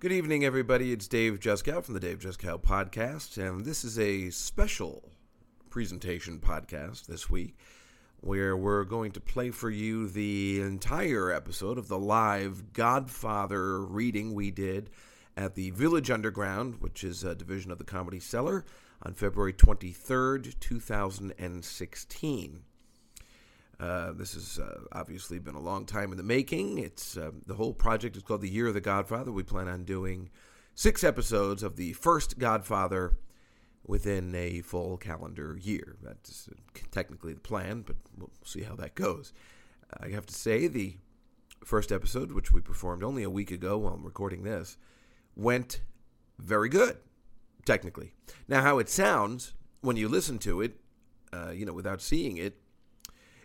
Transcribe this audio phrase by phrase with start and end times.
[0.00, 0.92] Good evening, everybody.
[0.92, 5.10] It's Dave Juskow from the Dave Juskow Podcast, and this is a special
[5.70, 7.56] presentation podcast this week
[8.20, 14.34] where we're going to play for you the entire episode of the live Godfather reading
[14.34, 14.88] we did
[15.36, 18.64] at the Village Underground, which is a division of the Comedy Cellar,
[19.02, 22.62] on February 23rd, 2016.
[23.80, 26.78] Uh, this has uh, obviously been a long time in the making.
[26.78, 29.30] It's uh, the whole project is called the Year of the Godfather.
[29.30, 30.30] We plan on doing
[30.74, 33.18] six episodes of the first Godfather
[33.86, 35.96] within a full calendar year.
[36.02, 36.48] That's
[36.90, 39.32] technically the plan, but we'll see how that goes.
[39.98, 40.96] I have to say the
[41.64, 44.76] first episode, which we performed only a week ago while I'm recording this,
[45.36, 45.80] went
[46.38, 46.98] very good,
[47.64, 48.12] technically.
[48.48, 50.76] Now, how it sounds when you listen to it,
[51.32, 52.60] uh, you know, without seeing it,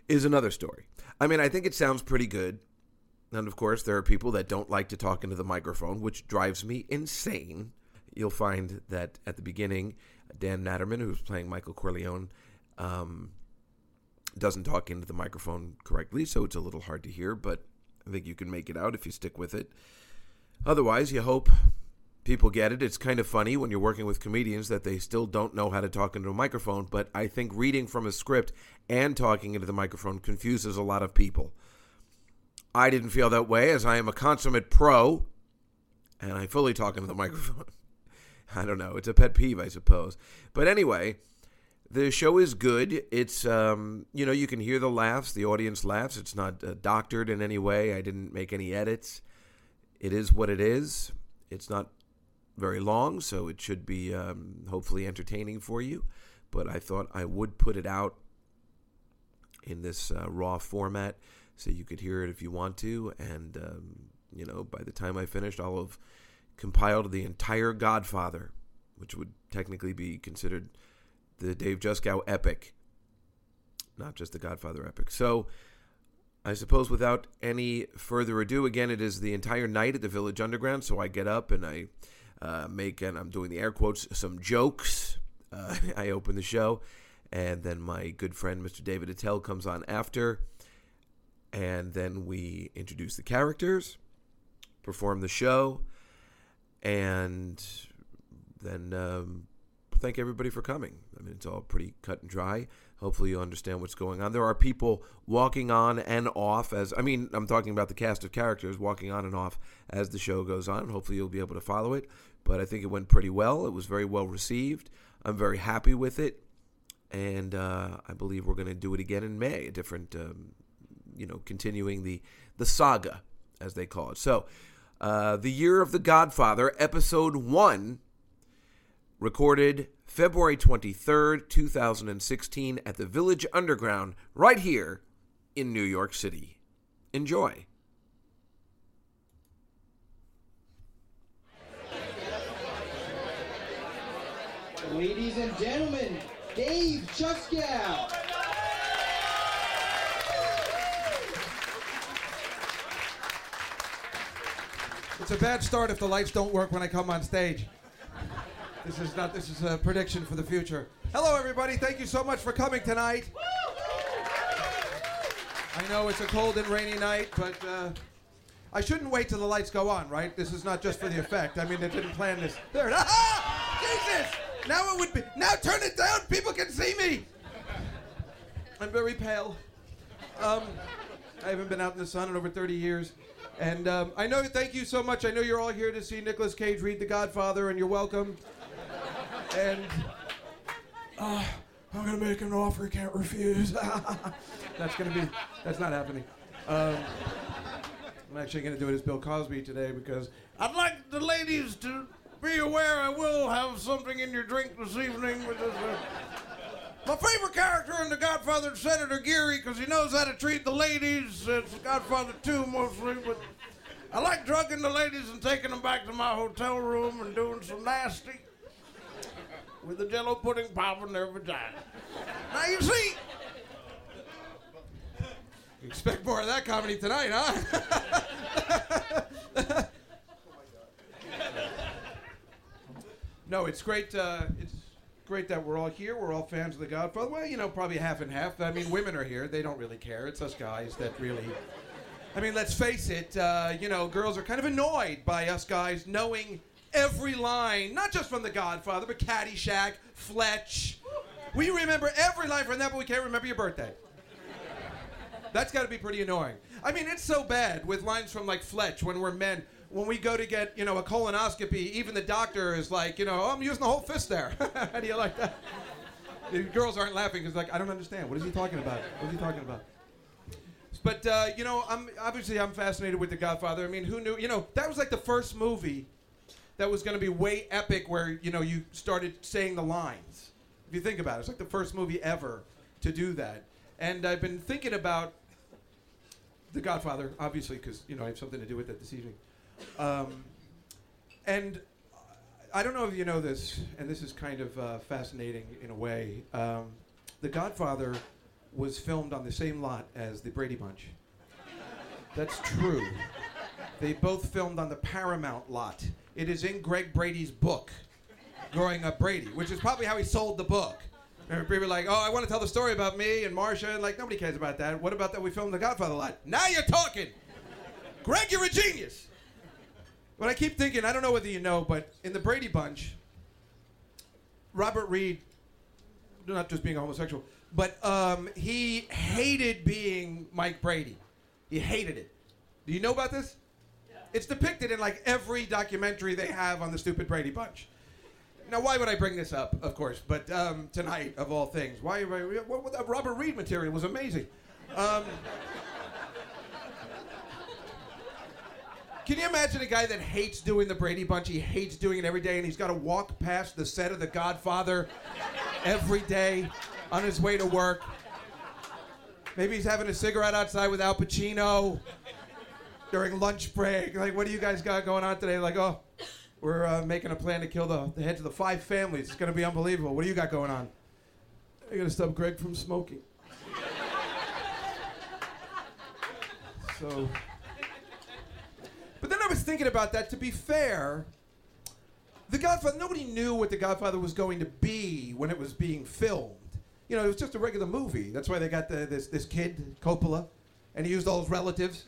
[0.08, 0.86] is another story.
[1.20, 2.58] I mean, I think it sounds pretty good.
[3.32, 6.26] And of course, there are people that don't like to talk into the microphone, which
[6.26, 7.72] drives me insane.
[8.14, 9.94] You'll find that at the beginning,
[10.38, 12.30] Dan Natterman, who's playing Michael Corleone,
[12.78, 13.32] um,
[14.38, 17.64] doesn't talk into the microphone correctly, so it's a little hard to hear, but
[18.06, 19.70] I think you can make it out if you stick with it.
[20.66, 21.50] Otherwise, you hope
[22.24, 22.82] people get it.
[22.82, 25.80] It's kind of funny when you're working with comedians that they still don't know how
[25.80, 28.52] to talk into a microphone, but I think reading from a script
[28.88, 31.52] and talking into the microphone confuses a lot of people.
[32.74, 35.24] I didn't feel that way as I am a consummate pro
[36.20, 37.66] and I fully talk into the microphone.
[38.56, 38.96] I don't know.
[38.96, 40.16] It's a pet peeve, I suppose.
[40.52, 41.16] But anyway,
[41.90, 43.04] the show is good.
[43.10, 45.32] It's, um, you know, you can hear the laughs.
[45.32, 46.16] The audience laughs.
[46.16, 47.94] It's not uh, doctored in any way.
[47.94, 49.22] I didn't make any edits.
[50.00, 51.12] It is what it is.
[51.50, 51.90] It's not
[52.56, 56.04] very long, so it should be um, hopefully entertaining for you.
[56.50, 58.16] But I thought I would put it out
[59.64, 61.16] in this uh, raw format
[61.56, 63.12] so you could hear it if you want to.
[63.18, 63.94] And, um,
[64.32, 65.98] you know, by the time I finished, I'll have
[66.56, 68.52] compiled the entire Godfather,
[68.96, 70.68] which would technically be considered
[71.38, 72.74] the Dave Juskow epic,
[73.98, 75.10] not just the Godfather epic.
[75.10, 75.46] So,
[76.44, 80.42] I suppose without any further ado, again, it is the entire night at the Village
[80.42, 80.84] Underground.
[80.84, 81.86] So I get up and I
[82.42, 85.18] uh, make, and I'm doing the air quotes, some jokes.
[85.52, 86.80] Uh, I open the show,
[87.32, 88.82] and then my good friend Mr.
[88.82, 90.40] David Attell comes on after,
[91.52, 93.96] and then we introduce the characters,
[94.82, 95.80] perform the show,
[96.82, 97.62] and
[98.60, 99.46] then um,
[99.98, 100.96] thank everybody for coming.
[101.18, 102.68] I mean, it's all pretty cut and dry.
[103.04, 104.32] Hopefully, you understand what's going on.
[104.32, 108.24] There are people walking on and off as I mean, I'm talking about the cast
[108.24, 109.58] of characters walking on and off
[109.90, 110.88] as the show goes on.
[110.88, 112.08] Hopefully, you'll be able to follow it.
[112.44, 113.66] But I think it went pretty well.
[113.66, 114.88] It was very well received.
[115.22, 116.44] I'm very happy with it,
[117.10, 119.66] and uh, I believe we're going to do it again in May.
[119.66, 120.52] A different, um,
[121.14, 122.22] you know, continuing the
[122.56, 123.20] the saga
[123.60, 124.16] as they call it.
[124.16, 124.46] So,
[125.02, 127.98] uh, the year of the Godfather, episode one,
[129.24, 135.00] recorded February 23rd, 2016, at the Village Underground, right here
[135.56, 136.58] in New York City.
[137.14, 137.64] Enjoy.
[144.92, 146.18] Ladies and gentlemen,
[146.54, 148.12] Dave Juskow.
[155.18, 157.66] It's a bad start if the lights don't work when I come on stage.
[158.84, 159.32] This is not.
[159.32, 160.86] This is a prediction for the future.
[161.14, 161.78] Hello, everybody.
[161.78, 163.24] Thank you so much for coming tonight.
[165.76, 167.88] I know it's a cold and rainy night, but uh,
[168.74, 170.36] I shouldn't wait till the lights go on, right?
[170.36, 171.58] This is not just for the effect.
[171.58, 172.58] I mean, they didn't plan this.
[172.74, 172.90] There.
[172.92, 173.80] Ah!
[173.80, 174.30] Jesus!
[174.68, 175.22] Now it would be.
[175.34, 176.20] Now turn it down.
[176.28, 177.24] People can see me.
[178.82, 179.56] I'm very pale.
[180.42, 180.62] Um,
[181.42, 183.12] I haven't been out in the sun in over 30 years.
[183.58, 185.24] And um, I know, thank you so much.
[185.24, 188.36] I know you're all here to see Nicolas Cage read The Godfather, and you're welcome.
[189.56, 189.84] And
[191.18, 191.44] uh,
[191.94, 193.72] I'm to make an offer he can't refuse.
[194.78, 195.28] that's to be,
[195.64, 196.24] that's not happening.
[196.66, 196.96] Um,
[198.30, 202.06] I'm actually to do it as Bill Cosby today because I'd like the ladies to
[202.42, 205.40] be aware I will have something in your drink this evening.
[205.46, 205.96] Uh,
[207.06, 210.64] my favorite character in The Godfather is Senator Geary because he knows how to treat
[210.64, 211.46] the ladies.
[211.46, 213.38] It's Godfather 2 mostly, but
[214.12, 217.62] I like drugging the ladies and taking them back to my hotel room and doing
[217.62, 218.32] some nasty
[219.86, 221.82] with the jello pudding popping their vagina.
[222.52, 223.14] Now you see,
[225.82, 227.52] you expect more of that comedy tonight, huh?
[233.48, 234.14] no, it's great.
[234.14, 234.74] Uh, it's
[235.26, 236.16] great that we're all here.
[236.16, 237.30] We're all fans of The Godfather.
[237.30, 238.60] Well, you know, probably half and half.
[238.60, 239.48] I mean, women are here.
[239.48, 240.26] They don't really care.
[240.26, 241.44] It's us guys that really
[242.36, 245.64] I mean, let's face it, uh, you know, girls are kind of annoyed by us
[245.64, 246.60] guys knowing
[246.94, 250.98] every line, not just from The Godfather, but Caddyshack, Fletch.
[251.54, 253.92] We remember every line from that, but we can't remember your birthday.
[255.52, 256.56] That's got to be pretty annoying.
[256.82, 259.62] I mean, it's so bad with lines from like Fletch when we're men.
[259.88, 263.24] When we go to get, you know, a colonoscopy, even the doctor is like, you
[263.24, 264.52] know, oh, I'm using the whole fist there.
[264.92, 265.54] How do you like that?
[266.50, 268.28] The girls aren't laughing because like, I don't understand.
[268.28, 268.98] What is he talking about?
[269.20, 269.84] What is he talking about?
[271.04, 273.84] But uh, you know, I'm obviously I'm fascinated with The Godfather.
[273.84, 274.36] I mean, who knew?
[274.38, 276.06] You know, that was like the first movie
[276.76, 280.50] that was going to be way epic, where you know you started saying the lines.
[280.88, 282.62] If you think about it, it's like the first movie ever
[283.00, 283.64] to do that.
[283.98, 285.34] And I've been thinking about
[286.72, 289.34] The Godfather, obviously, because you know I have something to do with it this evening.
[289.98, 290.44] Um,
[291.46, 291.80] and
[292.72, 295.90] I don't know if you know this, and this is kind of uh, fascinating in
[295.90, 296.42] a way.
[296.52, 296.86] Um,
[297.40, 298.14] the Godfather
[298.72, 301.06] was filmed on the same lot as the Brady Bunch.
[302.34, 303.06] That's true.
[304.00, 306.04] They both filmed on the Paramount lot.
[306.36, 307.92] It is in Greg Brady's book,
[308.72, 311.00] Growing Up Brady, which is probably how he sold the book.
[311.48, 313.90] And people were like, oh, I want to tell the story about me and Marcia,
[313.90, 315.00] and like, nobody cares about that.
[315.00, 316.38] What about that we filmed The Godfather lot?
[316.44, 317.28] Now you're talking!
[318.24, 319.28] Greg, you're a genius!
[320.38, 323.14] But I keep thinking, I don't know whether you know, but in the Brady Bunch,
[324.72, 325.40] Robert Reed,
[326.48, 327.44] not just being a homosexual,
[327.76, 331.16] but um, he hated being Mike Brady.
[331.70, 332.32] He hated it.
[332.86, 333.56] Do you know about this?
[334.34, 337.86] It's depicted in like every documentary they have on the stupid Brady Bunch.
[338.68, 339.76] Now, why would I bring this up?
[339.80, 342.24] Of course, but um, tonight of all things, why?
[342.24, 344.48] why that Robert Reed material was amazing.
[344.96, 345.22] Um,
[349.24, 351.48] Can you imagine a guy that hates doing the Brady Bunch?
[351.48, 354.18] He hates doing it every day, and he's got to walk past the set of
[354.18, 355.08] The Godfather
[355.84, 356.68] every day
[357.12, 358.02] on his way to work.
[359.56, 362.00] Maybe he's having a cigarette outside with Al Pacino
[363.14, 364.16] during lunch break.
[364.16, 365.56] Like, what do you guys got going on today?
[365.56, 366.00] Like, oh,
[366.60, 369.28] we're uh, making a plan to kill the, the heads of the five families.
[369.28, 370.16] It's going to be unbelievable.
[370.16, 370.88] What do you got going on?
[371.92, 373.20] I got to stop Greg from smoking.
[376.98, 377.28] so.
[379.20, 380.28] But then I was thinking about that.
[380.30, 381.24] To be fair,
[382.50, 386.04] The Godfather, nobody knew what The Godfather was going to be when it was being
[386.04, 386.56] filmed.
[387.06, 388.30] You know, it was just a regular movie.
[388.30, 390.48] That's why they got the, this, this kid, Coppola,
[390.96, 392.06] and he used all his relatives.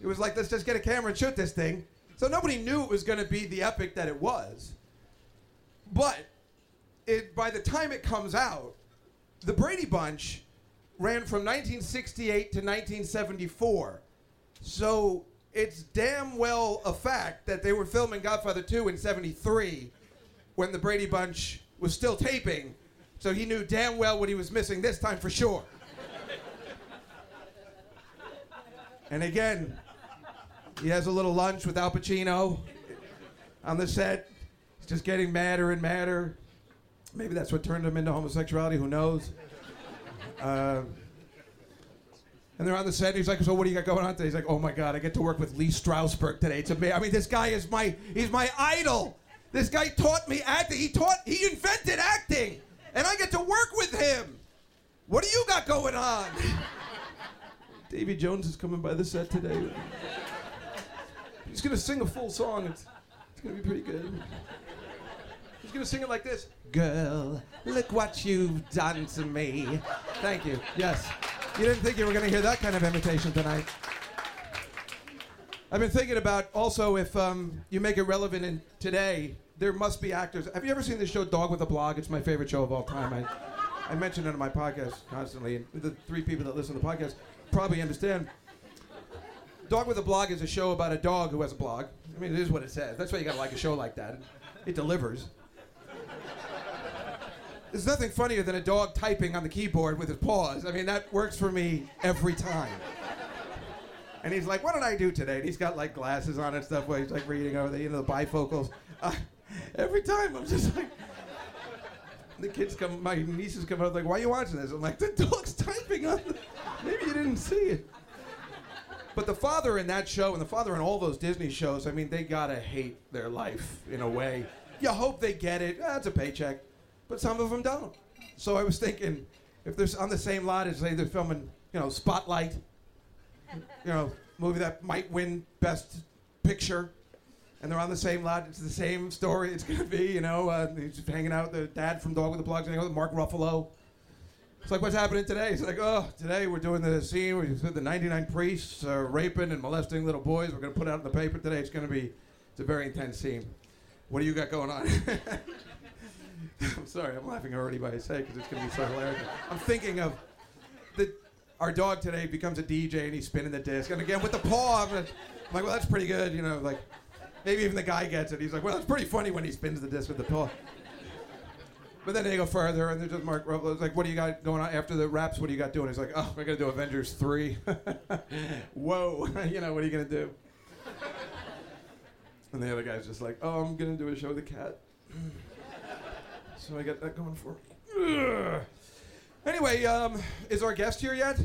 [0.00, 1.84] It was like, let's just get a camera and shoot this thing.
[2.16, 4.72] So nobody knew it was going to be the epic that it was.
[5.92, 6.18] But
[7.06, 8.74] it, by the time it comes out,
[9.44, 10.42] the Brady Bunch
[10.98, 14.02] ran from 1968 to 1974.
[14.60, 19.90] So it's damn well a fact that they were filming Godfather 2 in 73
[20.54, 22.74] when the Brady Bunch was still taping.
[23.18, 25.62] So he knew damn well what he was missing this time for sure.
[29.10, 29.78] and again,
[30.82, 32.60] he has a little lunch with Al Pacino
[33.64, 34.30] on the set.
[34.78, 36.36] He's just getting madder and madder.
[37.14, 39.30] Maybe that's what turned him into homosexuality, who knows?
[40.40, 40.82] Uh,
[42.58, 43.08] and they're on the set.
[43.08, 44.72] And he's like, "So what do you got going on today?" He's like, "Oh my
[44.72, 46.60] God, I get to work with Lee Strasberg today.
[46.60, 46.96] It's amazing.
[46.96, 49.18] I mean, this guy is my he's my idol.
[49.52, 50.78] This guy taught me acting.
[50.78, 52.60] He taught he invented acting,
[52.94, 54.38] and I get to work with him.
[55.06, 56.26] What do you got going on?"
[57.90, 59.70] Davy Jones is coming by the set today.
[61.56, 62.66] He's gonna sing a full song.
[62.66, 62.84] It's,
[63.32, 64.12] it's gonna be pretty good.
[65.62, 66.48] He's gonna sing it like this.
[66.70, 69.80] Girl, look what you've done to me.
[70.20, 70.60] Thank you.
[70.76, 71.08] Yes.
[71.58, 73.64] You didn't think you were to hear that kind of imitation tonight.
[75.72, 80.02] I've been thinking about also if um, you make it relevant in today, there must
[80.02, 80.50] be actors.
[80.52, 81.98] Have you ever seen the show Dog with a Blog?
[81.98, 83.14] It's my favorite show of all time.
[83.14, 86.82] I, I mention it on my podcast constantly, and the three people that listen to
[86.82, 87.14] the podcast
[87.50, 88.28] probably understand.
[89.68, 91.86] Dog with a Blog is a show about a dog who has a blog.
[92.16, 92.96] I mean, it is what it says.
[92.96, 94.20] That's why you gotta like a show like that.
[94.64, 95.26] It delivers.
[97.72, 100.64] There's nothing funnier than a dog typing on the keyboard with his paws.
[100.64, 102.72] I mean, that works for me every time.
[104.22, 106.64] And he's like, "What did I do today?" And he's got like glasses on and
[106.64, 108.70] stuff where he's like reading over the you know the bifocals.
[109.02, 109.12] Uh,
[109.74, 110.90] every time I'm just like,
[112.38, 114.98] the kids come, my nieces come out like, "Why are you watching this?" I'm like,
[114.98, 116.36] "The dog's typing on." The,
[116.84, 117.90] maybe you didn't see it.
[119.16, 121.90] But the father in that show and the father in all those Disney shows, I
[121.90, 124.46] mean, they gotta hate their life in a way.
[124.78, 125.80] You hope they get it.
[125.80, 126.60] That's a paycheck
[127.08, 127.94] but some of them don't.
[128.36, 129.26] So I was thinking,
[129.64, 132.54] if they're on the same lot as they're filming, you know, Spotlight,
[133.54, 135.98] you know, movie that might win Best
[136.42, 136.90] Picture,
[137.62, 139.52] and they're on the same lot, it's the same story.
[139.52, 142.38] It's gonna be, you know, uh, he's hanging out with the dad from Dog with
[142.38, 143.68] the Blog, hanging out with Mark Ruffalo.
[144.66, 145.50] It's like, what's happening today?
[145.50, 149.06] It's like, oh, today we're doing the scene where you said the 99 priests are
[149.06, 150.50] raping and molesting little boys.
[150.50, 151.60] We're going to put it out in the paper today.
[151.60, 152.10] It's going to be,
[152.50, 153.46] it's a very intense scene.
[154.08, 154.88] What do you got going on?
[156.60, 159.22] I'm sorry, I'm laughing already by say because it's going to be so hilarious.
[159.52, 160.14] I'm thinking of
[160.96, 161.14] the,
[161.60, 163.92] our dog today becomes a DJ and he's spinning the disc.
[163.92, 166.32] And again, with the paw, I'm, gonna, I'm like, well, that's pretty good.
[166.32, 166.80] You know, like,
[167.44, 168.40] maybe even the guy gets it.
[168.40, 170.48] He's like, well, it's pretty funny when he spins the disc with the paw.
[172.06, 174.44] But then they go further, and they're just Mark Ruffalo's like, "What do you got
[174.44, 175.40] going on after the raps?
[175.40, 177.58] What do you got doing?" He's like, "Oh, we're gonna do Avengers 3.
[178.74, 180.30] Whoa, you know what are you gonna do?
[182.52, 184.78] And the other guy's just like, "Oh, I'm gonna do a show with a cat."
[186.58, 187.56] so I got that going for
[187.96, 188.18] me.
[188.18, 188.62] Ugh.
[189.44, 191.40] Anyway, um, is our guest here yet?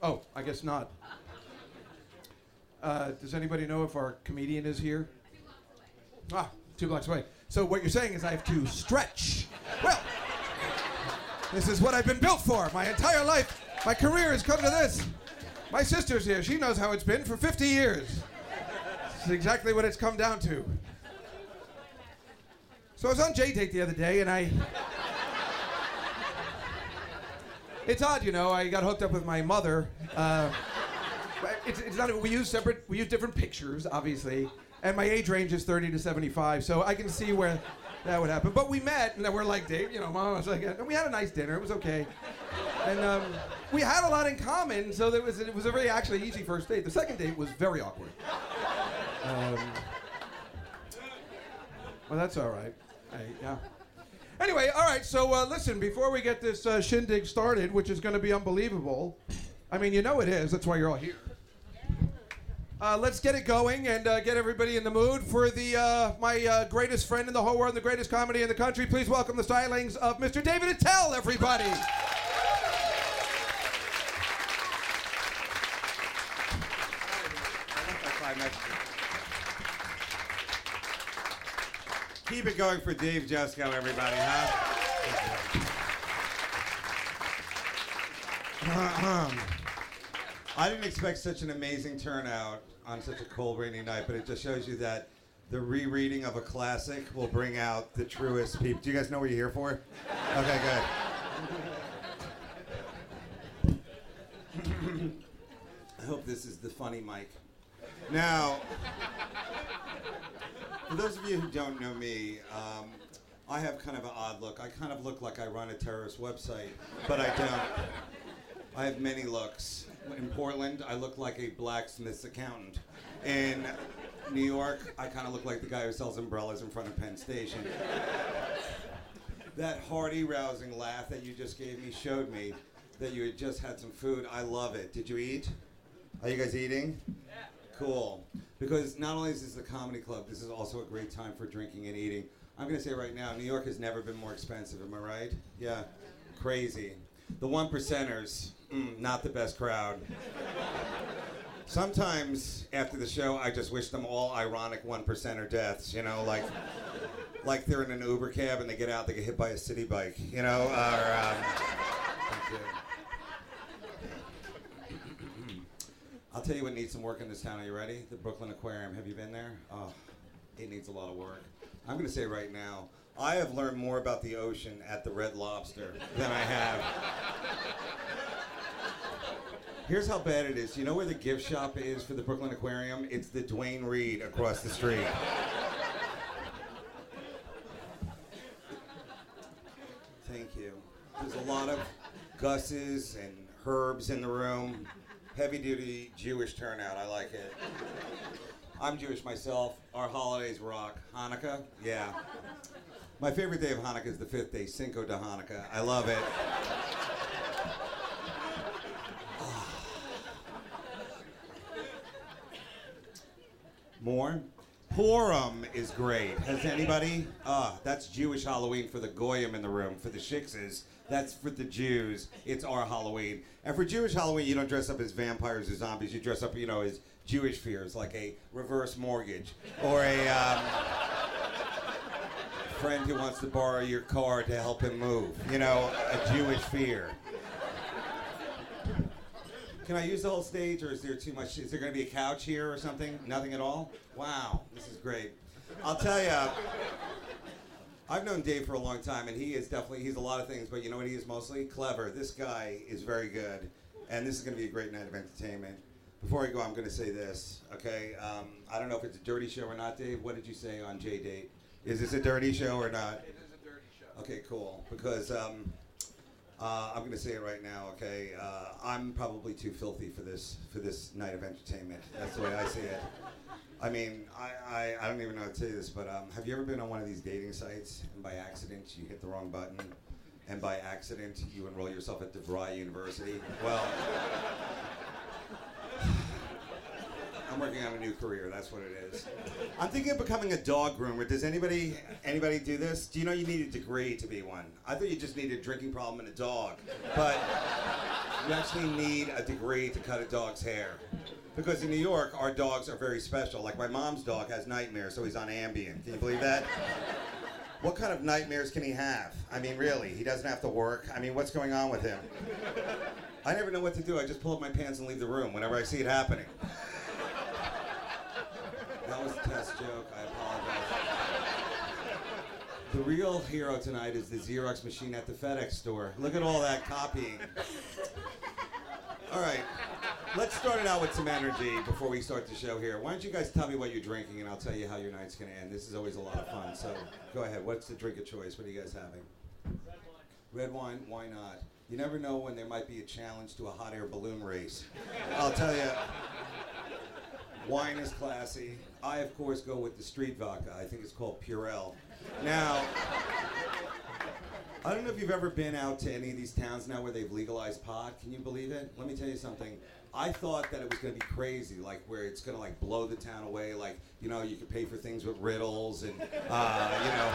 [0.00, 0.88] Oh, I guess not.
[2.80, 5.08] Uh, does anybody know if our comedian is here?
[6.32, 7.24] Ah, two blocks away.
[7.52, 9.46] So what you're saying is I have to stretch.
[9.84, 10.00] Well,
[11.52, 12.70] this is what I've been built for.
[12.72, 15.06] My entire life, my career has come to this.
[15.70, 16.42] My sister's here.
[16.42, 18.22] She knows how it's been for 50 years.
[19.12, 20.64] This is exactly what it's come down to.
[22.96, 24.50] So I was on J Date the other day, and I.
[27.86, 28.50] It's odd, you know.
[28.50, 29.90] I got hooked up with my mother.
[30.16, 30.50] Uh,
[31.66, 32.18] it's, it's not.
[32.18, 32.84] We use separate.
[32.88, 34.48] We use different pictures, obviously
[34.82, 37.60] and my age range is 30 to 75, so I can see where
[38.04, 38.50] that would happen.
[38.50, 41.06] But we met, and we're like, Dave, you know, mom was like, and we had
[41.06, 41.54] a nice dinner.
[41.54, 42.06] It was okay,
[42.86, 43.22] and um,
[43.70, 46.42] we had a lot in common, so it was it was a very actually easy
[46.42, 46.84] first date.
[46.84, 48.10] The second date was very awkward.
[49.24, 49.58] Um,
[52.08, 52.74] well, that's all right.
[53.12, 53.56] Hey, yeah.
[54.40, 55.04] Anyway, all right.
[55.04, 58.32] So uh, listen, before we get this uh, shindig started, which is going to be
[58.32, 59.16] unbelievable.
[59.70, 60.50] I mean, you know it is.
[60.50, 61.16] That's why you're all here.
[62.82, 66.10] Uh, let's get it going and uh, get everybody in the mood for the uh,
[66.20, 68.86] my uh, greatest friend in the whole world, the greatest comedy in the country.
[68.86, 70.42] Please welcome the stylings of Mr.
[70.42, 71.62] David Attell, everybody.
[82.26, 84.58] Keep it going for Dave Juskow, everybody, huh?
[90.56, 94.26] I didn't expect such an amazing turnout on such a cold, rainy night, but it
[94.26, 95.08] just shows you that
[95.50, 98.80] the rereading of a classic will bring out the truest people.
[98.82, 99.80] Do you guys know what you're here for?
[100.36, 100.82] Okay, good.
[106.00, 107.30] I hope this is the funny mic.
[108.10, 108.60] Now,
[110.88, 112.86] for those of you who don't know me, um,
[113.48, 114.60] I have kind of an odd look.
[114.60, 116.70] I kind of look like I run a terrorist website,
[117.06, 117.86] but I don't.
[118.74, 119.86] I have many looks
[120.16, 122.78] in Portland, I look like a blacksmith's accountant.
[123.24, 123.64] In
[124.32, 126.96] New York, I kind of look like the guy who sells umbrellas in front of
[126.96, 127.60] Penn Station.
[129.56, 132.54] that hearty, rousing laugh that you just gave me showed me
[132.98, 134.26] that you had just had some food.
[134.30, 134.92] I love it.
[134.92, 135.50] Did you eat?
[136.22, 137.00] Are you guys eating?
[137.28, 137.34] Yeah.
[137.78, 138.24] Cool.
[138.58, 141.46] Because not only is this a comedy club, this is also a great time for
[141.46, 142.24] drinking and eating.
[142.58, 144.80] I'm going to say right now, New York has never been more expensive.
[144.80, 145.32] Am I right?
[145.58, 145.82] Yeah.
[146.40, 146.92] Crazy.
[147.40, 150.00] The one percenters mm, not the best crowd.
[151.66, 155.94] Sometimes after the show, I just wish them all ironic one percenter deaths.
[155.94, 156.44] You know, like
[157.44, 159.58] like they're in an Uber cab and they get out, they get hit by a
[159.58, 160.16] city bike.
[160.30, 161.16] You know, or.
[161.16, 161.36] Um,
[166.34, 167.60] I'll tell you what needs some work in this town.
[167.60, 168.04] Are you ready?
[168.10, 168.94] The Brooklyn Aquarium.
[168.94, 169.52] Have you been there?
[169.70, 169.92] Oh,
[170.58, 171.42] it needs a lot of work.
[171.86, 172.88] I'm going to say right now,
[173.18, 176.82] I have learned more about the ocean at the Red Lobster than I have
[179.88, 180.76] Here's how bad it is.
[180.76, 183.06] You know where the gift shop is for the Brooklyn Aquarium?
[183.10, 185.06] It's the Duane Reade across the street.
[190.24, 190.72] Thank you.
[191.20, 191.78] There's a lot of
[192.38, 194.86] Gus's and Herbs in the room.
[195.36, 196.96] Heavy duty Jewish turnout.
[196.96, 197.52] I like it.
[198.80, 199.74] I'm Jewish myself.
[199.94, 200.96] Our holidays rock.
[201.14, 201.60] Hanukkah?
[201.84, 202.12] Yeah.
[203.22, 205.64] My favorite day of Hanukkah is the fifth day, Cinco de Hanukkah.
[205.72, 206.18] I love it.
[214.00, 214.42] More?
[214.92, 216.36] Purim is great.
[216.40, 217.28] Has anybody?
[217.46, 219.94] Ah, uh, that's Jewish Halloween for the Goyim in the room.
[219.94, 222.26] For the Shiksas, that's for the Jews.
[222.44, 223.42] It's our Halloween.
[223.64, 226.12] And for Jewish Halloween, you don't dress up as vampires or zombies.
[226.12, 229.52] You dress up, you know, as Jewish fears, like a reverse mortgage
[229.84, 230.64] or a um,
[232.82, 235.30] friend who wants to borrow your car to help him move.
[235.52, 237.10] You know, a Jewish fear.
[239.86, 241.58] Can I use the whole stage, or is there too much?
[241.58, 243.16] Is there going to be a couch here or something?
[243.24, 243.92] Nothing at all?
[244.16, 245.30] Wow, this is great.
[245.84, 246.50] I'll tell you.
[248.10, 250.48] I've known Dave for a long time, and he is definitely he's a lot of
[250.48, 252.10] things, but you know what he is mostly clever.
[252.10, 253.70] This guy is very good,
[254.10, 255.76] and this is going to be a great night of entertainment.
[256.20, 258.16] Before I go, I'm going to say this, okay?
[258.16, 260.20] Um, I don't know if it's a dirty show or not, Dave.
[260.24, 261.50] What did you say on J Date?
[261.84, 263.22] Is this a dirty show or not?
[263.26, 264.20] It is a dirty show.
[264.20, 264.84] Okay, cool.
[264.88, 265.72] Because um,
[266.60, 267.88] uh, I'm going to say it right now.
[267.96, 272.00] Okay, uh, I'm probably too filthy for this for this night of entertainment.
[272.16, 273.00] That's the way I see it.
[273.80, 276.46] I mean, I, I, I don't even know how to say this, but um, have
[276.46, 279.26] you ever been on one of these dating sites and by accident you hit the
[279.26, 279.76] wrong button,
[280.48, 283.40] and by accident you enroll yourself at DeVry University?
[283.64, 283.84] Well.
[287.52, 288.48] I'm working on a new career.
[288.50, 289.26] That's what it is.
[289.78, 291.28] I'm thinking of becoming a dog groomer.
[291.28, 291.94] Does anybody
[292.24, 293.06] anybody do this?
[293.06, 294.64] Do you know you need a degree to be one?
[294.86, 296.78] I thought you just needed a drinking problem and a dog,
[297.14, 297.36] but
[298.48, 300.94] you actually need a degree to cut a dog's hair.
[301.54, 303.62] Because in New York, our dogs are very special.
[303.62, 306.02] Like my mom's dog has nightmares, so he's on Ambien.
[306.04, 306.64] Can you believe that?
[307.82, 309.34] What kind of nightmares can he have?
[309.52, 311.06] I mean, really, he doesn't have to work.
[311.14, 312.18] I mean, what's going on with him?
[313.44, 314.18] I never know what to do.
[314.18, 316.46] I just pull up my pants and leave the room whenever I see it happening.
[319.12, 320.10] That was a test joke.
[320.16, 321.04] I apologize.
[322.94, 326.14] The real hero tonight is the Xerox machine at the FedEx store.
[326.16, 327.38] Look at all that copying.
[329.30, 329.60] All right.
[330.34, 333.00] Let's start it out with some energy before we start the show here.
[333.00, 335.12] Why don't you guys tell me what you're drinking and I'll tell you how your
[335.12, 335.70] night's going to end.
[335.70, 336.74] This is always a lot of fun.
[336.74, 336.94] So
[337.34, 337.66] go ahead.
[337.66, 338.56] What's the drink of choice?
[338.56, 339.20] What are you guys having?
[339.66, 340.20] Red wine.
[340.54, 341.60] Red wine, why not?
[341.90, 344.86] You never know when there might be a challenge to a hot air balloon race.
[345.36, 345.90] I'll tell you.
[347.68, 348.78] Wine is classy.
[349.02, 350.74] I, of course, go with the street vodka.
[350.78, 351.94] I think it's called Purell.
[352.44, 352.82] Now,
[354.84, 357.12] I don't know if you've ever been out to any of these towns now where
[357.12, 358.20] they've legalized pot.
[358.20, 358.92] Can you believe it?
[358.96, 359.78] Let me tell you something.
[360.14, 362.78] I thought that it was going to be crazy, like where it's going to like
[362.80, 363.74] blow the town away.
[363.74, 366.14] Like you know, you can pay for things with riddles, and
[366.50, 367.32] uh, you know,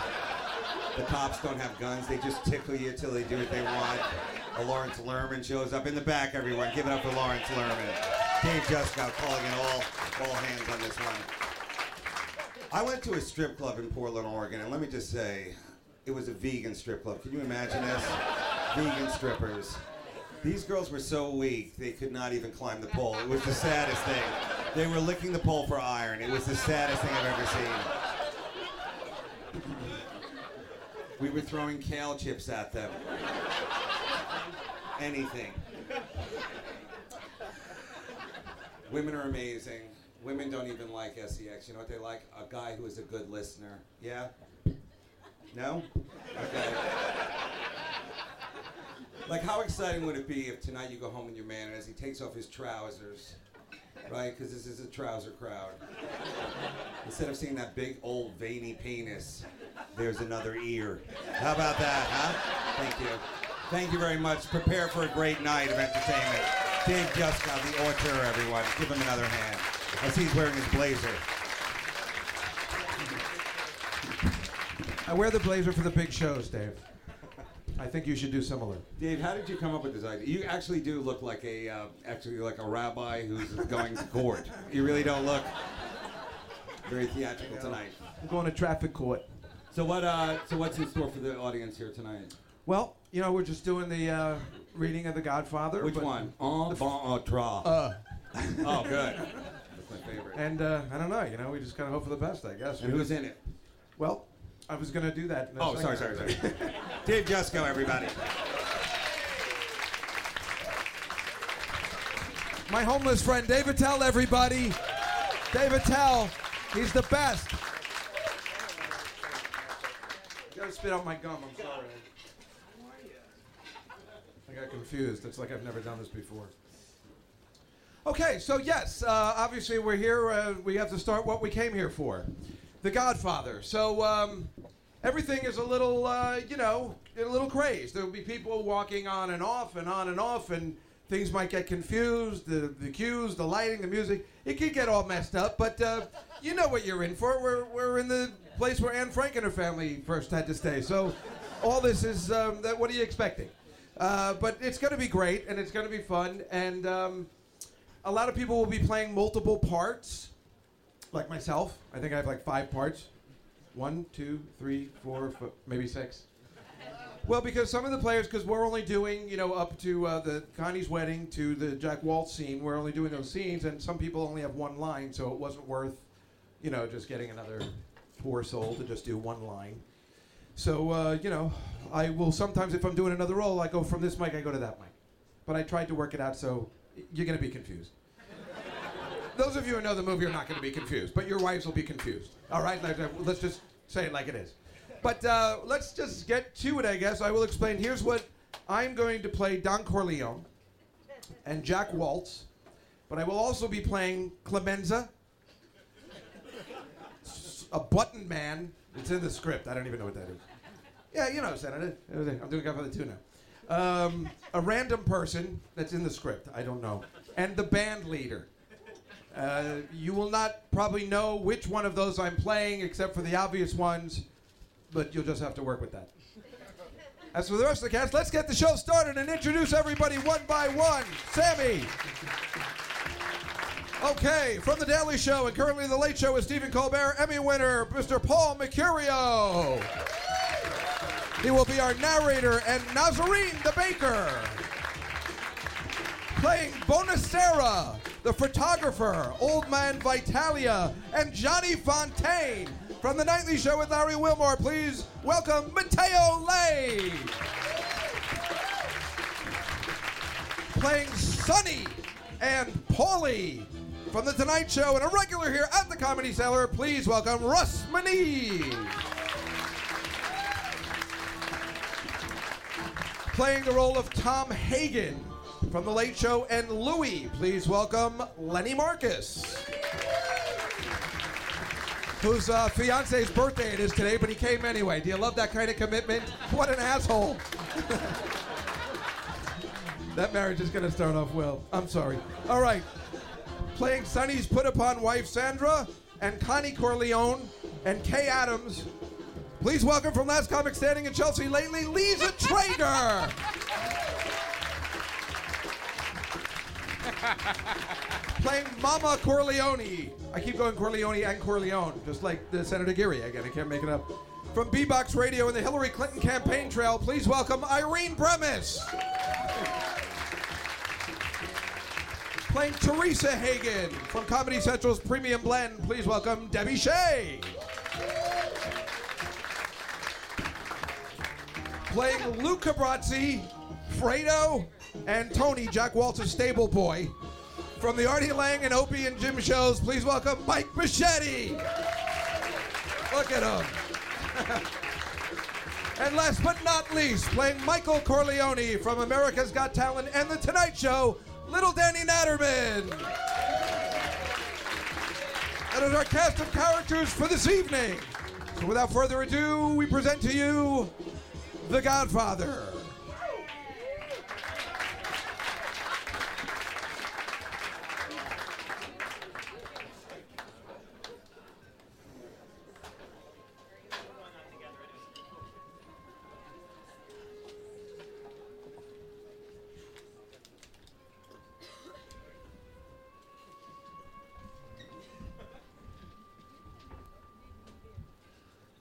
[0.97, 2.07] the cops don't have guns.
[2.07, 3.99] They just tickle you till they do what they want.
[4.57, 6.35] A Lawrence Lerman shows up in the back.
[6.35, 8.26] Everyone, give it up for Lawrence Lerman.
[8.43, 9.83] Dave Juskow calling in all
[10.21, 11.15] all hands on this one.
[12.71, 15.55] I went to a strip club in Portland, Oregon, and let me just say,
[16.05, 17.21] it was a vegan strip club.
[17.21, 18.05] Can you imagine this?
[18.75, 19.75] vegan strippers.
[20.43, 23.17] These girls were so weak they could not even climb the pole.
[23.17, 24.21] It was the saddest thing.
[24.75, 26.21] They were licking the pole for iron.
[26.21, 27.71] It was the saddest thing I've ever seen.
[31.19, 32.91] We were throwing kale chips at them.
[34.99, 35.53] Anything.
[38.91, 39.81] Women are amazing.
[40.23, 41.67] Women don't even like sex.
[41.67, 42.21] You know what they like?
[42.37, 43.79] A guy who is a good listener.
[44.01, 44.27] Yeah?
[45.55, 45.83] No?
[46.43, 46.73] Okay.
[49.29, 51.75] like, how exciting would it be if tonight you go home with your man and
[51.75, 53.35] as he takes off his trousers,
[54.11, 54.37] right?
[54.37, 55.71] Because this is a trouser crowd.
[57.05, 59.43] Instead of seeing that big old veiny penis,
[59.97, 61.01] there's another ear.
[61.33, 62.83] How about that, huh?
[62.83, 63.46] Thank you.
[63.69, 64.49] Thank you very much.
[64.49, 66.43] Prepare for a great night of entertainment.
[66.85, 68.63] Dave Juskow, the auteur, everyone.
[68.79, 69.59] Give him another hand.
[70.01, 71.09] I see he's wearing his blazer.
[75.05, 76.79] I wear the blazer for the big shows, Dave.
[77.77, 78.77] I think you should do similar.
[79.01, 80.25] Dave, how did you come up with this idea?
[80.25, 84.49] You actually do look like a uh, actually like a rabbi who's going to court.
[84.71, 85.43] You really don't look
[86.89, 87.89] very theatrical tonight.
[88.21, 89.23] I'm going to traffic court.
[89.73, 90.05] So what?
[90.05, 92.33] Uh, so what's in store for the audience here tonight?
[92.67, 94.35] Well, you know, we're just doing the uh,
[94.75, 95.83] reading of The Godfather.
[95.83, 96.33] Which but- one?
[96.39, 97.39] En bon outre.
[97.39, 97.93] Uh,
[98.65, 99.15] oh, good.
[99.15, 100.35] That's my favorite.
[100.37, 101.23] and uh, I don't know.
[101.23, 102.81] You know, we just kind of hope for the best, I guess.
[102.81, 103.37] And who's in it?
[103.97, 104.25] Well,
[104.69, 105.51] I was gonna do that.
[105.53, 106.17] in a Oh, sorry, second.
[106.17, 106.73] sorry, sorry.
[107.05, 108.07] Dave Juskow, everybody.
[112.69, 114.73] My homeless friend, Dave Attell, everybody.
[115.53, 116.29] Dave Attell,
[116.73, 117.47] he's the best.
[120.53, 121.37] Gotta spit out my gum.
[121.49, 121.85] I'm sorry.
[124.59, 125.23] Got confused.
[125.23, 126.45] It's like I've never done this before.
[128.07, 130.31] Okay, so yes, uh, obviously we're here.
[130.31, 132.25] Uh, we have to start what we came here for,
[132.81, 133.61] The Godfather.
[133.61, 134.49] So um,
[135.03, 137.93] everything is a little, uh, you know, a little crazed.
[137.93, 140.75] There will be people walking on and off and on and off, and
[141.07, 142.47] things might get confused.
[142.47, 145.59] The the cues, the lighting, the music, it could get all messed up.
[145.59, 146.07] But uh,
[146.41, 147.39] you know what you're in for.
[147.43, 150.81] We're we're in the place where Anne Frank and her family first had to stay.
[150.81, 151.13] So
[151.61, 152.79] all this is um, that.
[152.79, 153.49] What are you expecting?
[153.99, 157.27] Uh, but it's going to be great, and it's going to be fun, and um,
[158.05, 160.29] a lot of people will be playing multiple parts,
[161.13, 161.77] like myself.
[161.93, 163.05] I think I have like five parts.
[163.73, 166.23] One, two, three, four, f- maybe six.
[167.27, 170.19] Well, because some of the players, because we're only doing, you know, up to uh,
[170.19, 173.97] the Connie's wedding to the Jack Waltz scene, we're only doing those scenes, and some
[173.97, 176.01] people only have one line, so it wasn't worth,
[176.61, 177.61] you know, just getting another
[178.19, 179.81] poor soul to just do one line.
[180.57, 181.53] So, uh, you know,
[181.93, 184.51] I will sometimes, if I'm doing another role, I go from this mic, I go
[184.51, 184.89] to that mic.
[185.45, 186.67] But I tried to work it out so
[187.13, 187.91] you're going to be confused.
[189.37, 191.37] Those of you who know the movie are not going to be confused, but your
[191.37, 192.31] wives will be confused.
[192.51, 192.81] All right?
[192.81, 194.53] Let's- Let's just say it like it is.
[195.03, 197.21] But uh, let's just get to it, I guess.
[197.21, 197.77] I will explain.
[197.77, 198.25] Here's what
[198.67, 200.43] I'm going to play Don Corleone
[201.45, 202.45] and Jack Waltz,
[203.09, 205.07] but I will also be playing Clemenza,
[207.71, 208.71] a button man.
[208.97, 209.67] It's in the script.
[209.67, 210.39] I don't even know what that is.
[211.17, 211.97] Yeah, you know, Senator.
[212.13, 213.75] I'm doing Godfather 2 now.
[213.75, 216.47] Um, a random person that's in the script.
[216.55, 217.03] I don't know.
[217.37, 218.47] And the band leader.
[219.35, 223.35] Uh, you will not probably know which one of those I'm playing, except for the
[223.35, 224.25] obvious ones,
[224.93, 226.09] but you'll just have to work with that.
[227.33, 230.17] As for the rest of the cast, let's get the show started and introduce everybody
[230.17, 231.03] one by one.
[231.31, 231.83] Sammy.
[234.03, 237.85] Okay, from The Daily Show and currently The Late Show with Stephen Colbert, Emmy winner,
[237.87, 238.21] Mr.
[238.21, 239.81] Paul Mecurio.
[241.41, 244.27] He will be our narrator and Nazorine the Baker.
[246.41, 252.69] Playing Bonasera, the photographer, Old Man Vitalia, and Johnny Fontane.
[253.01, 257.13] From The Nightly Show with Larry Wilmore, please welcome Matteo Lane.
[260.79, 261.85] Playing Sonny
[262.41, 263.65] and Paulie.
[264.11, 267.85] From The Tonight Show and a regular here at the Comedy Cellar, please welcome Russ
[267.91, 269.16] Meneve.
[273.37, 275.23] Playing the role of Tom Hagen
[275.71, 277.29] from The Late Show and Louie.
[277.35, 279.63] Please welcome Lenny Marcus.
[282.23, 285.01] Whose uh, fiance's birthday it is today, but he came anyway.
[285.01, 286.23] Do you love that kind of commitment?
[286.49, 287.37] What an asshole.
[290.15, 291.63] that marriage is going to start off well.
[291.71, 292.17] I'm sorry.
[292.49, 292.81] All right.
[293.75, 295.87] Playing Sonny's put upon wife Sandra
[296.21, 297.47] and Connie Corleone
[297.85, 298.85] and Kay Adams.
[299.61, 303.27] Please welcome from Last Comic Standing in Chelsea lately, Lisa Traeger.
[308.41, 310.11] Playing Mama Corleone.
[310.33, 313.43] I keep going Corleone and Corleone, just like the Senator Geary again.
[313.43, 314.09] I can't make it up.
[314.53, 318.77] From B-Box Radio and the Hillary Clinton campaign trail, please welcome Irene Bremis.
[322.49, 327.39] Playing Teresa Hagen from Comedy Central's Premium Blend, please welcome Debbie Shea.
[331.97, 333.41] Playing Luca Brasi,
[333.97, 334.67] Fredo,
[335.07, 337.09] and Tony, Jack Waltz's stable boy.
[337.79, 341.53] From the Artie Lange and Opie and Jim shows, please welcome Mike Machete.
[343.15, 343.65] Look at him.
[346.05, 350.77] and last but not least, playing Michael Corleone from America's Got Talent and The Tonight
[350.77, 351.17] Show,
[351.49, 352.91] Little Danny Natterman.
[355.73, 357.97] That is our cast of characters for this evening.
[358.59, 360.87] So without further ado, we present to you
[361.69, 362.63] The Godfather.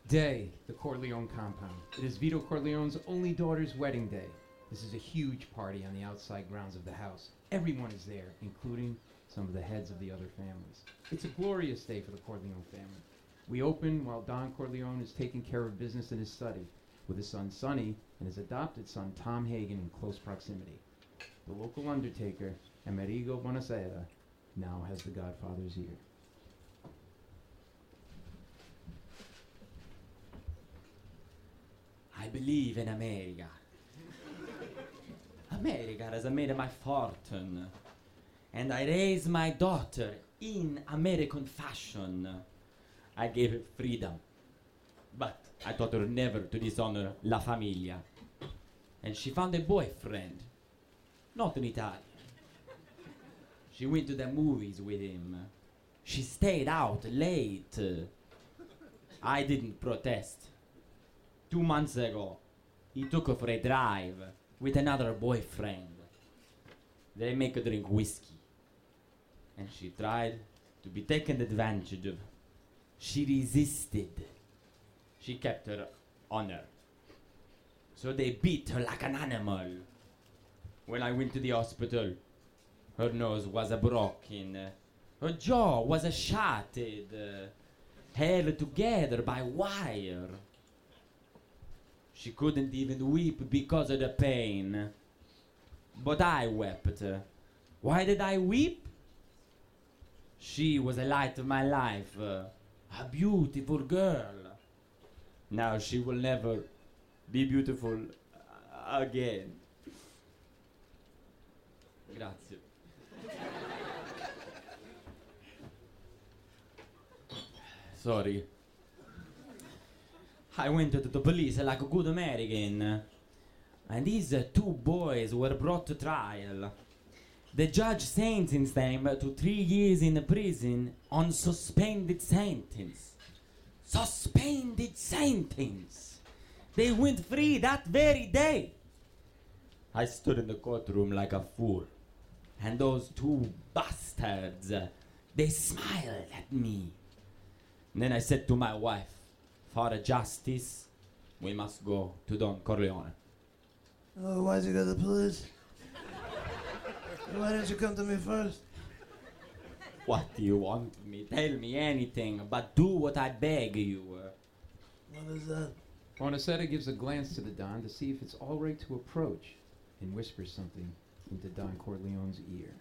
[0.08, 1.74] Day, the Corleone compound.
[1.98, 4.28] It is Vito Corleone's only daughter's wedding day.
[4.70, 7.30] This is a huge party on the outside grounds of the house.
[7.50, 10.84] Everyone is there, including some of the heads of the other families.
[11.10, 13.02] It's a glorious day for the Corleone family.
[13.48, 16.68] We open while Don Corleone is taking care of business in his study,
[17.08, 20.78] with his son Sonny and his adopted son Tom Hagen in close proximity.
[21.48, 22.54] The local undertaker,
[22.86, 24.04] Amerigo Bonasera,
[24.54, 25.96] now has the Godfather's ear.
[32.46, 33.48] I believe in America.
[35.50, 37.66] America has made my fortune.
[38.52, 42.28] And I raised my daughter in American fashion.
[43.16, 44.12] I gave her freedom.
[45.18, 47.98] But I taught her never to dishonor La Familia.
[49.02, 50.38] And she found a boyfriend.
[51.34, 51.98] Not an Italian.
[53.72, 55.36] She went to the movies with him.
[56.04, 57.76] She stayed out late.
[59.20, 60.46] I didn't protest.
[61.50, 62.38] Two months ago,
[62.92, 64.16] he took her for a drive
[64.60, 65.88] with another boyfriend.
[67.14, 68.34] They make her drink whiskey.
[69.58, 70.38] And she tried
[70.82, 72.16] to be taken advantage of.
[72.98, 74.10] She resisted.
[75.20, 75.86] She kept her
[76.30, 76.62] honor.
[77.94, 79.68] So they beat her like an animal.
[80.86, 82.12] When I went to the hospital,
[82.98, 84.58] her nose was broken.
[85.20, 87.50] Her jaw was shattered.
[88.14, 90.28] held together by wire.
[92.18, 94.88] She couldn't even weep because of the pain.
[96.02, 97.02] But I wept.
[97.82, 98.88] Why did I weep?
[100.38, 102.44] She was the light of my life, uh,
[102.98, 104.56] a beautiful girl.
[105.50, 106.64] Now she will never
[107.30, 108.00] be beautiful
[108.88, 109.52] again.
[112.14, 112.58] Grazie.
[117.94, 118.44] Sorry.
[120.58, 123.02] I went to the police like a good American.
[123.88, 126.72] And these two boys were brought to trial.
[127.54, 133.12] The judge sentenced them to three years in prison on suspended sentence.
[133.84, 136.20] Suspended sentence.
[136.74, 138.72] They went free that very day.
[139.94, 141.86] I stood in the courtroom like a fool.
[142.62, 144.72] And those two bastards,
[145.34, 146.90] they smiled at me.
[147.94, 149.15] And then I said to my wife,
[149.76, 150.86] for justice,
[151.38, 153.12] we must go to Don Corleone.
[154.24, 155.44] Oh, why'd you go to the police?
[157.34, 158.60] Why didn't you come to me first?
[160.06, 161.26] What do you want from me?
[161.30, 164.18] Tell me anything, but do what I beg you.
[165.12, 165.72] What is that?
[166.18, 169.56] Bonacetta gives a glance to the Don to see if it's all right to approach
[170.00, 170.90] and whispers something
[171.30, 172.72] into Don Corleone's ear.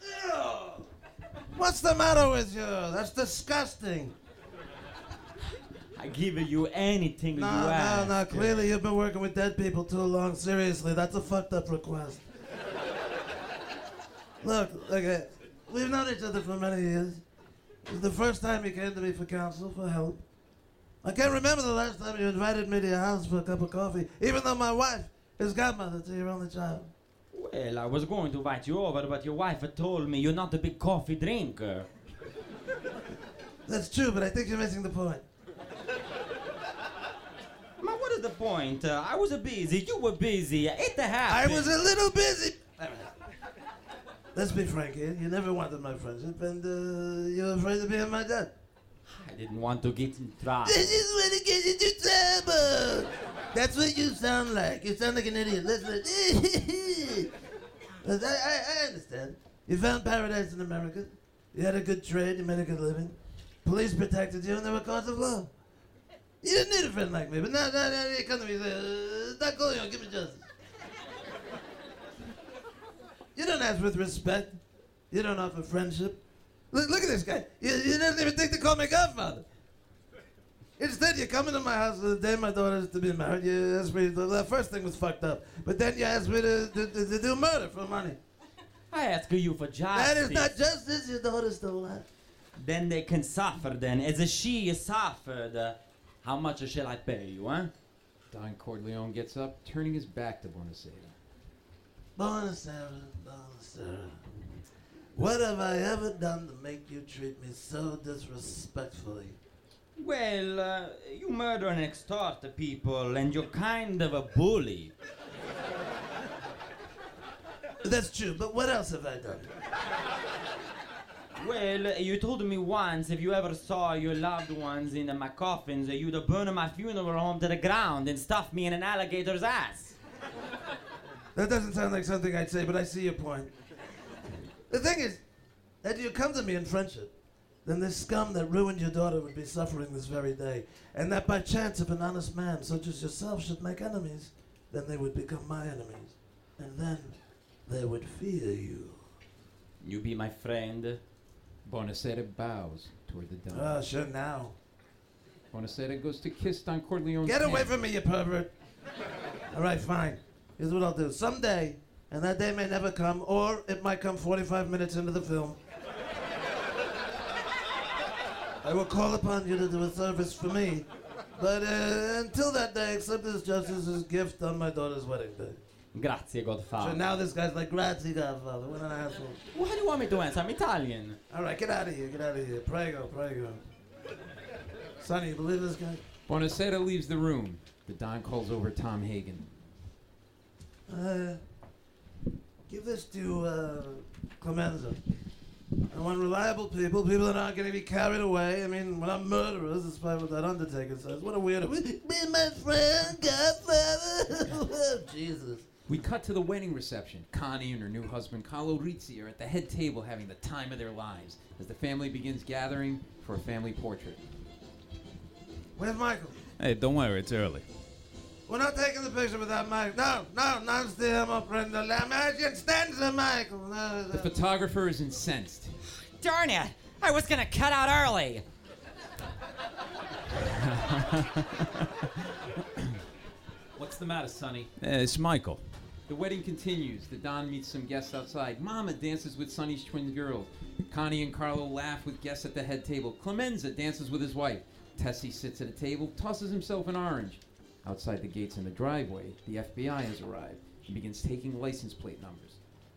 [0.00, 0.84] Ew!
[1.58, 2.62] What's the matter with you?
[2.62, 4.14] That's disgusting.
[6.00, 8.08] I give you anything No, you no, ask.
[8.08, 8.24] no.
[8.26, 10.34] Clearly, you've been working with dead people too long.
[10.34, 12.20] Seriously, that's a fucked up request.
[14.44, 17.14] Look, okay, uh, we've known each other for many years.
[17.92, 20.20] Is the first time you came to me for counsel, for help.
[21.04, 23.62] I can't remember the last time you invited me to your house for a cup
[23.62, 25.02] of coffee, even though my wife
[25.38, 26.84] is godmother to your only child.
[27.32, 30.32] Well, I was going to invite you over, but your wife had told me you're
[30.32, 31.84] not a big coffee drinker.
[33.66, 35.20] That's true, but I think you're missing the point.
[38.20, 38.84] The point?
[38.84, 41.52] Uh, I was a busy, you were busy, it happened.
[41.52, 42.54] I was a little busy.
[44.34, 45.16] Let's be frank here.
[45.20, 48.50] You never wanted my friendship, and uh, you're afraid of being my dad.
[49.28, 50.66] I didn't want to get in trouble.
[50.66, 53.10] This is when it gets into trouble.
[53.54, 54.84] That's what you sound like.
[54.84, 55.64] You sound like an idiot.
[55.64, 56.02] Listen.
[58.08, 59.36] I, I, I understand.
[59.68, 61.04] You found paradise in America.
[61.54, 62.38] You had a good trade.
[62.38, 63.10] You made a good living.
[63.64, 65.46] Police protected you, and there were courts of law.
[66.42, 68.54] You didn't need a friend like me, but now, now, now you come to me
[68.54, 70.36] and say, uh, Doc Corleone, give me justice.
[73.36, 74.54] You don't ask with respect.
[75.10, 76.22] You don't offer friendship.
[76.70, 77.44] Look, look at this guy.
[77.60, 79.44] You, you didn't even think to call me godfather.
[80.80, 83.44] Instead, you come into my house the day my daughter is to be married.
[83.44, 85.44] You asked me, the first thing was fucked up.
[85.64, 88.14] But then you asked me to, to, to, to do murder for money.
[88.92, 90.06] I ask you for justice.
[90.06, 91.08] That is not justice.
[91.08, 92.04] Your daughter's still alive.
[92.64, 95.76] Then they can suffer then, as a she suffered.
[96.28, 97.68] How much shall I pay you, huh?
[98.32, 101.08] Don Corleone gets up, turning his back to Bonacetta.
[102.18, 104.10] Bonasera, Bonasera.
[105.16, 109.30] What have I ever done to make you treat me so disrespectfully?
[109.98, 110.88] Well, uh,
[111.18, 114.92] you murder and extort the people, and you're kind of a bully.
[117.86, 119.40] That's true, but what else have I done?
[121.46, 125.86] Well, you told me once if you ever saw your loved ones in my coffins,
[125.88, 129.42] that you'd burn my funeral home to the ground and stuff me in an alligator's
[129.42, 129.94] ass.
[131.36, 133.50] That doesn't sound like something I'd say, but I see your point.
[134.70, 135.18] The thing is,
[135.82, 137.14] that you come to me in friendship,
[137.64, 140.64] then this scum that ruined your daughter would be suffering this very day.
[140.94, 144.30] And that by chance, if an honest man such as yourself should make enemies,
[144.72, 146.14] then they would become my enemies.
[146.58, 146.98] And then
[147.68, 148.90] they would fear you.
[149.84, 150.98] You be my friend.
[151.70, 153.58] Bonacetta bows toward the Don.
[153.60, 154.50] Ah, sure now.
[155.54, 157.68] Bonacetta goes to kiss Don Corleone's Get away hand.
[157.68, 158.52] from me, you pervert.
[159.56, 160.16] All right, fine.
[160.58, 161.10] Here's what I'll do.
[161.12, 161.76] Someday,
[162.10, 165.54] and that day may never come, or it might come 45 minutes into the film.
[168.64, 170.84] I will call upon you to do a service for me.
[171.40, 175.52] But uh, until that day, accept this justice's gift on my daughter's wedding day.
[176.00, 176.94] Grazie, So Godfather.
[176.94, 178.66] now this guy's like, grazie, godfather.
[178.66, 179.28] What an asshole.
[179.56, 180.40] Why do you want me to answer?
[180.40, 181.16] I'm Italian.
[181.34, 182.08] All right, get out of here.
[182.08, 182.60] Get out of here.
[182.60, 183.52] Prego, prego.
[185.02, 185.96] Sonny, you believe this guy?
[186.28, 187.58] Bonacetta leaves the room.
[187.86, 189.46] The Don calls over Tom Hagen.
[190.92, 191.34] Uh,
[192.70, 193.82] give this to uh,
[194.40, 194.94] Clemenza.
[195.96, 198.64] I want reliable people, people that aren't going to be carried away.
[198.64, 201.20] I mean, we're not murderers, despite what that Undertaker says.
[201.20, 201.70] What a weirdo.
[202.08, 204.48] Be my friend, Godfather.
[204.72, 205.60] oh, Jesus.
[205.88, 207.24] We cut to the wedding reception.
[207.32, 210.70] Connie and her new husband, Carlo Rizzi, are at the head table having the time
[210.70, 214.18] of their lives as the family begins gathering for a family portrait.
[215.78, 216.28] Where's Michael?
[216.60, 217.62] Hey, don't worry, it's early.
[218.48, 219.96] We're not taking the picture without Mike.
[219.96, 223.58] No, no, non stiamo prendo la magic stanza, Michael.
[223.68, 225.68] No, The photographer is incensed.
[226.20, 226.66] Darn it!
[227.00, 228.42] I was gonna cut out early.
[233.78, 234.66] What's the matter, Sonny?
[234.82, 235.60] it's Michael.
[236.08, 237.06] The wedding continues.
[237.06, 238.62] The Don meets some guests outside.
[238.62, 240.46] Mama dances with Sonny's twin girls.
[240.90, 243.12] Connie and Carlo laugh with guests at the head table.
[243.22, 244.62] Clemenza dances with his wife.
[244.98, 247.40] Tessio sits at a table, tosses himself an orange.
[247.86, 252.22] Outside the gates in the driveway, the FBI has arrived and begins taking license plate
[252.22, 252.52] numbers.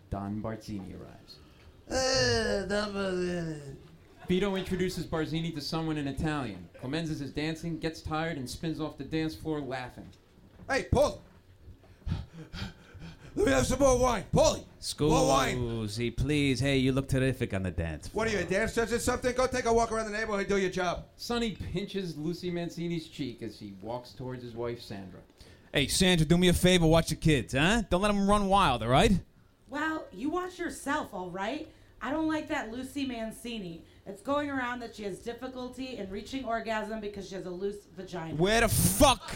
[0.09, 1.35] Don Barzini arrives.
[1.89, 3.59] Eh, Don Barzini.
[4.29, 6.65] Vito introduces Barzini to someone in Italian.
[6.79, 10.07] Clemenza is dancing, gets tired, and spins off the dance floor laughing.
[10.69, 11.21] Hey, Paul.
[13.33, 14.25] Let me have some more wine.
[14.33, 14.65] Paulie.
[14.99, 15.57] More wine.
[15.57, 16.59] Scusi, please.
[16.59, 18.09] Hey, you look terrific on the dance.
[18.11, 19.33] What are you, a dance judge or something?
[19.33, 21.05] Go take a walk around the neighborhood do your job.
[21.15, 25.21] Sonny pinches Lucy Mancini's cheek as he walks towards his wife, Sandra.
[25.73, 26.85] Hey, Sandra, do me a favor.
[26.85, 27.83] Watch your kids, huh?
[27.89, 29.13] Don't let them run wild, all right?
[29.69, 31.69] Well, you watch yourself, all right?
[32.01, 33.85] I don't like that Lucy Mancini.
[34.05, 37.85] It's going around that she has difficulty in reaching orgasm because she has a loose
[37.95, 38.35] vagina.
[38.35, 39.31] Where the fuck?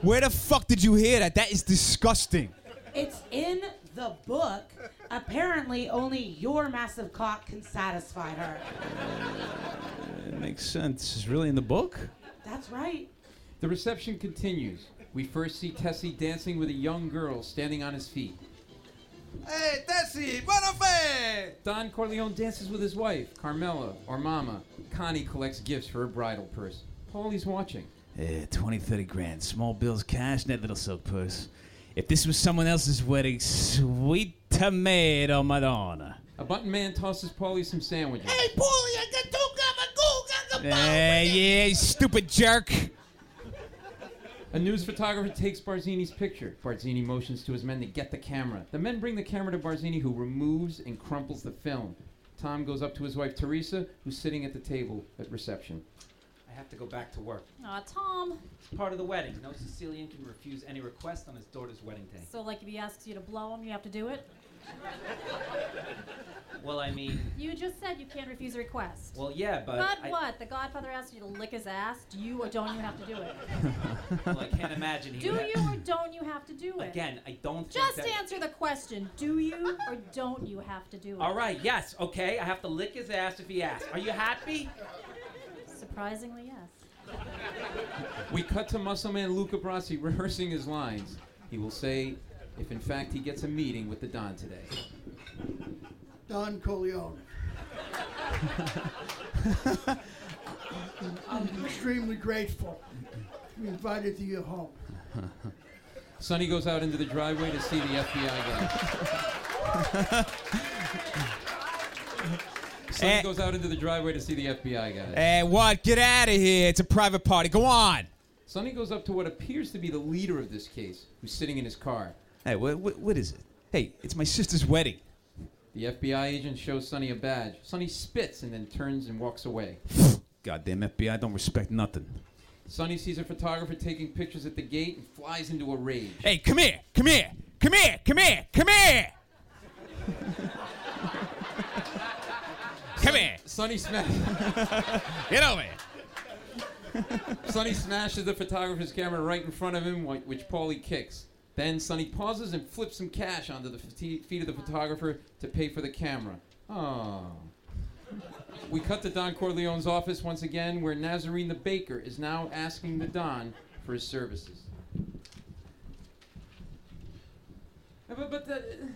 [0.00, 1.34] Where the fuck did you hear that?
[1.34, 2.48] That is disgusting.
[2.96, 3.60] It's in
[3.94, 4.70] the book.
[5.10, 8.56] Apparently, only your massive cock can satisfy her.
[10.26, 11.14] It makes sense.
[11.14, 11.98] It's really in the book?
[12.46, 13.06] That's right.
[13.60, 14.86] The reception continues.
[15.12, 18.34] We first see Tessio dancing with a young girl standing on his feet.
[19.46, 21.52] Hey, Tessio, buona fe!
[21.64, 24.62] Don Corleone dances with his wife, Carmela, or Mama.
[24.90, 26.80] Connie collects gifts for her bridal purse.
[27.12, 27.86] Paulie's watching.
[28.18, 29.42] Yeah, 20, 30 grand.
[29.42, 31.48] Small bills, cash, net little silk purse.
[31.96, 36.18] If this was someone else's wedding, sweet tomato Madonna.
[36.38, 38.30] A button man tosses Paulie some sandwiches.
[38.30, 40.72] Hey, Paulie, I got two gabagoo, gabagoo.
[40.72, 42.70] Eh, yeah, you stupid jerk.
[44.52, 46.58] A news photographer takes Barzini's picture.
[46.62, 48.66] Barzini motions to his men to get the camera.
[48.72, 51.96] The men bring the camera to Barzini, who removes and crumples the film.
[52.36, 55.82] Tom goes up to his wife Teresa, who's sitting at the table at reception.
[56.56, 57.44] I have to go back to work.
[57.66, 58.38] Aw, Tom.
[58.58, 59.38] It's part of the wedding.
[59.42, 62.20] No Sicilian can refuse any request on his daughter's wedding day.
[62.32, 64.26] So, like, if he asks you to blow him, you have to do it?
[66.64, 69.14] Well, I mean, You just said you can't refuse a request.
[69.16, 69.76] well, yeah, but.
[69.76, 70.38] But I, what?
[70.38, 71.98] The Godfather asks you to lick his ass?
[72.10, 73.34] Do you or don't you have to do it?
[74.26, 76.88] Well, I can't imagine he Do you or don't you have to do it?
[76.88, 79.10] Again, I don't think Just answer the question.
[79.16, 81.20] Do you or don't you have to do it?
[81.20, 82.38] All right, yes, okay.
[82.38, 83.86] I have to lick his ass if he asks.
[83.92, 84.70] Are you happy?
[85.96, 87.16] Surprisingly, yes.
[88.30, 91.16] We cut to Muscle Man Luca Brasi rehearsing his lines.
[91.50, 92.16] He will say
[92.60, 94.66] if in fact he gets a meeting with the Don today.
[96.28, 97.18] Don Corleone.
[101.30, 102.82] I'm extremely grateful
[103.54, 104.68] to be invited to your home.
[106.18, 108.36] Sonny goes out into the driveway to see the FBI
[110.10, 110.26] guy.
[112.96, 113.22] Sonny Eh.
[113.22, 115.14] goes out into the driveway to see the FBI guy.
[115.14, 115.82] Hey, what?
[115.82, 116.68] Get out of here.
[116.68, 117.48] It's a private party.
[117.48, 118.06] Go on.
[118.46, 121.58] Sonny goes up to what appears to be the leader of this case, who's sitting
[121.58, 122.14] in his car.
[122.44, 123.40] Hey, what, what, what is it?
[123.72, 124.96] Hey, it's my sister's wedding.
[125.74, 127.56] The FBI agent shows Sonny a badge.
[127.62, 129.78] Sonny spits and then turns and walks away.
[130.42, 132.06] Goddamn FBI don't respect nothing.
[132.68, 136.12] Sonny sees a photographer taking pictures at the gate and flies into a rage.
[136.22, 136.80] Hey, come here.
[136.94, 137.30] Come here.
[137.60, 138.00] Come here.
[138.04, 138.46] Come here.
[138.52, 139.12] Come here.
[143.06, 143.36] come here.
[143.44, 144.06] Sonny smash.
[145.30, 147.04] Get over here.
[147.46, 151.26] Sonny smashes the photographer's camera right in front of him, which Paulie kicks.
[151.54, 155.68] Then Sonny pauses and flips some cash onto the feet of the photographer to pay
[155.68, 156.36] for the camera.
[156.68, 157.26] Oh.
[158.70, 162.98] We cut to Don Corleone's office once again, where Nazorine the baker is now asking
[162.98, 164.62] the Don for his services.
[168.10, 168.86] Uh, But, but uh,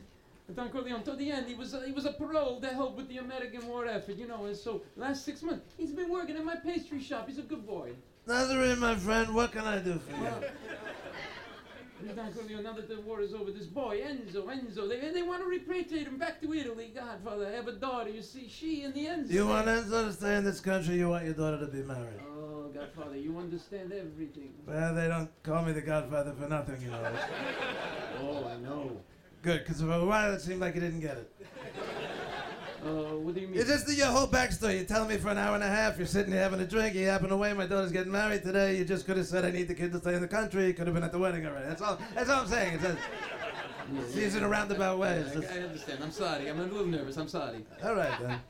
[0.54, 3.08] Don Corleone, to the end, he was uh, he was a parole that helped with
[3.08, 4.44] the American war effort, you know.
[4.46, 7.28] And so last six months, he's been working in my pastry shop.
[7.28, 7.92] He's a good boy.
[8.26, 10.30] Nazorine, my friend, what can I do for you?
[12.16, 15.42] Don Corleone, now that the war is over, this boy Enzo, Enzo, they they want
[15.42, 16.92] to repatriate him back to Italy.
[16.94, 18.10] Godfather, I have a daughter.
[18.10, 19.31] You see, she and the Enzo.
[19.31, 22.20] You want Enzo to stay in this country, you want your daughter to be married.
[22.27, 24.52] Oh, Godfather, you understand everything.
[24.66, 27.12] Well, they don't call me the Godfather for nothing, you know.
[28.22, 29.00] Oh, I know.
[29.42, 31.32] Good, because for a while it seemed like you didn't get it.
[32.82, 33.60] Uh, what do you mean?
[33.60, 34.76] It's just the, your whole backstory.
[34.76, 36.94] You're telling me for an hour and a half, you're sitting here having a drink,
[36.94, 39.68] you happen away, my daughter's getting married today, you just could have said, I need
[39.68, 41.68] the kid to stay in the country, you could have been at the wedding already.
[41.68, 42.72] That's all, that's all I'm saying.
[42.76, 45.08] It's just, sees it a roundabout way.
[45.10, 46.02] I, I understand.
[46.02, 46.48] I'm sorry.
[46.48, 47.18] I'm a little nervous.
[47.18, 47.66] I'm sorry.
[47.84, 48.40] all right, then.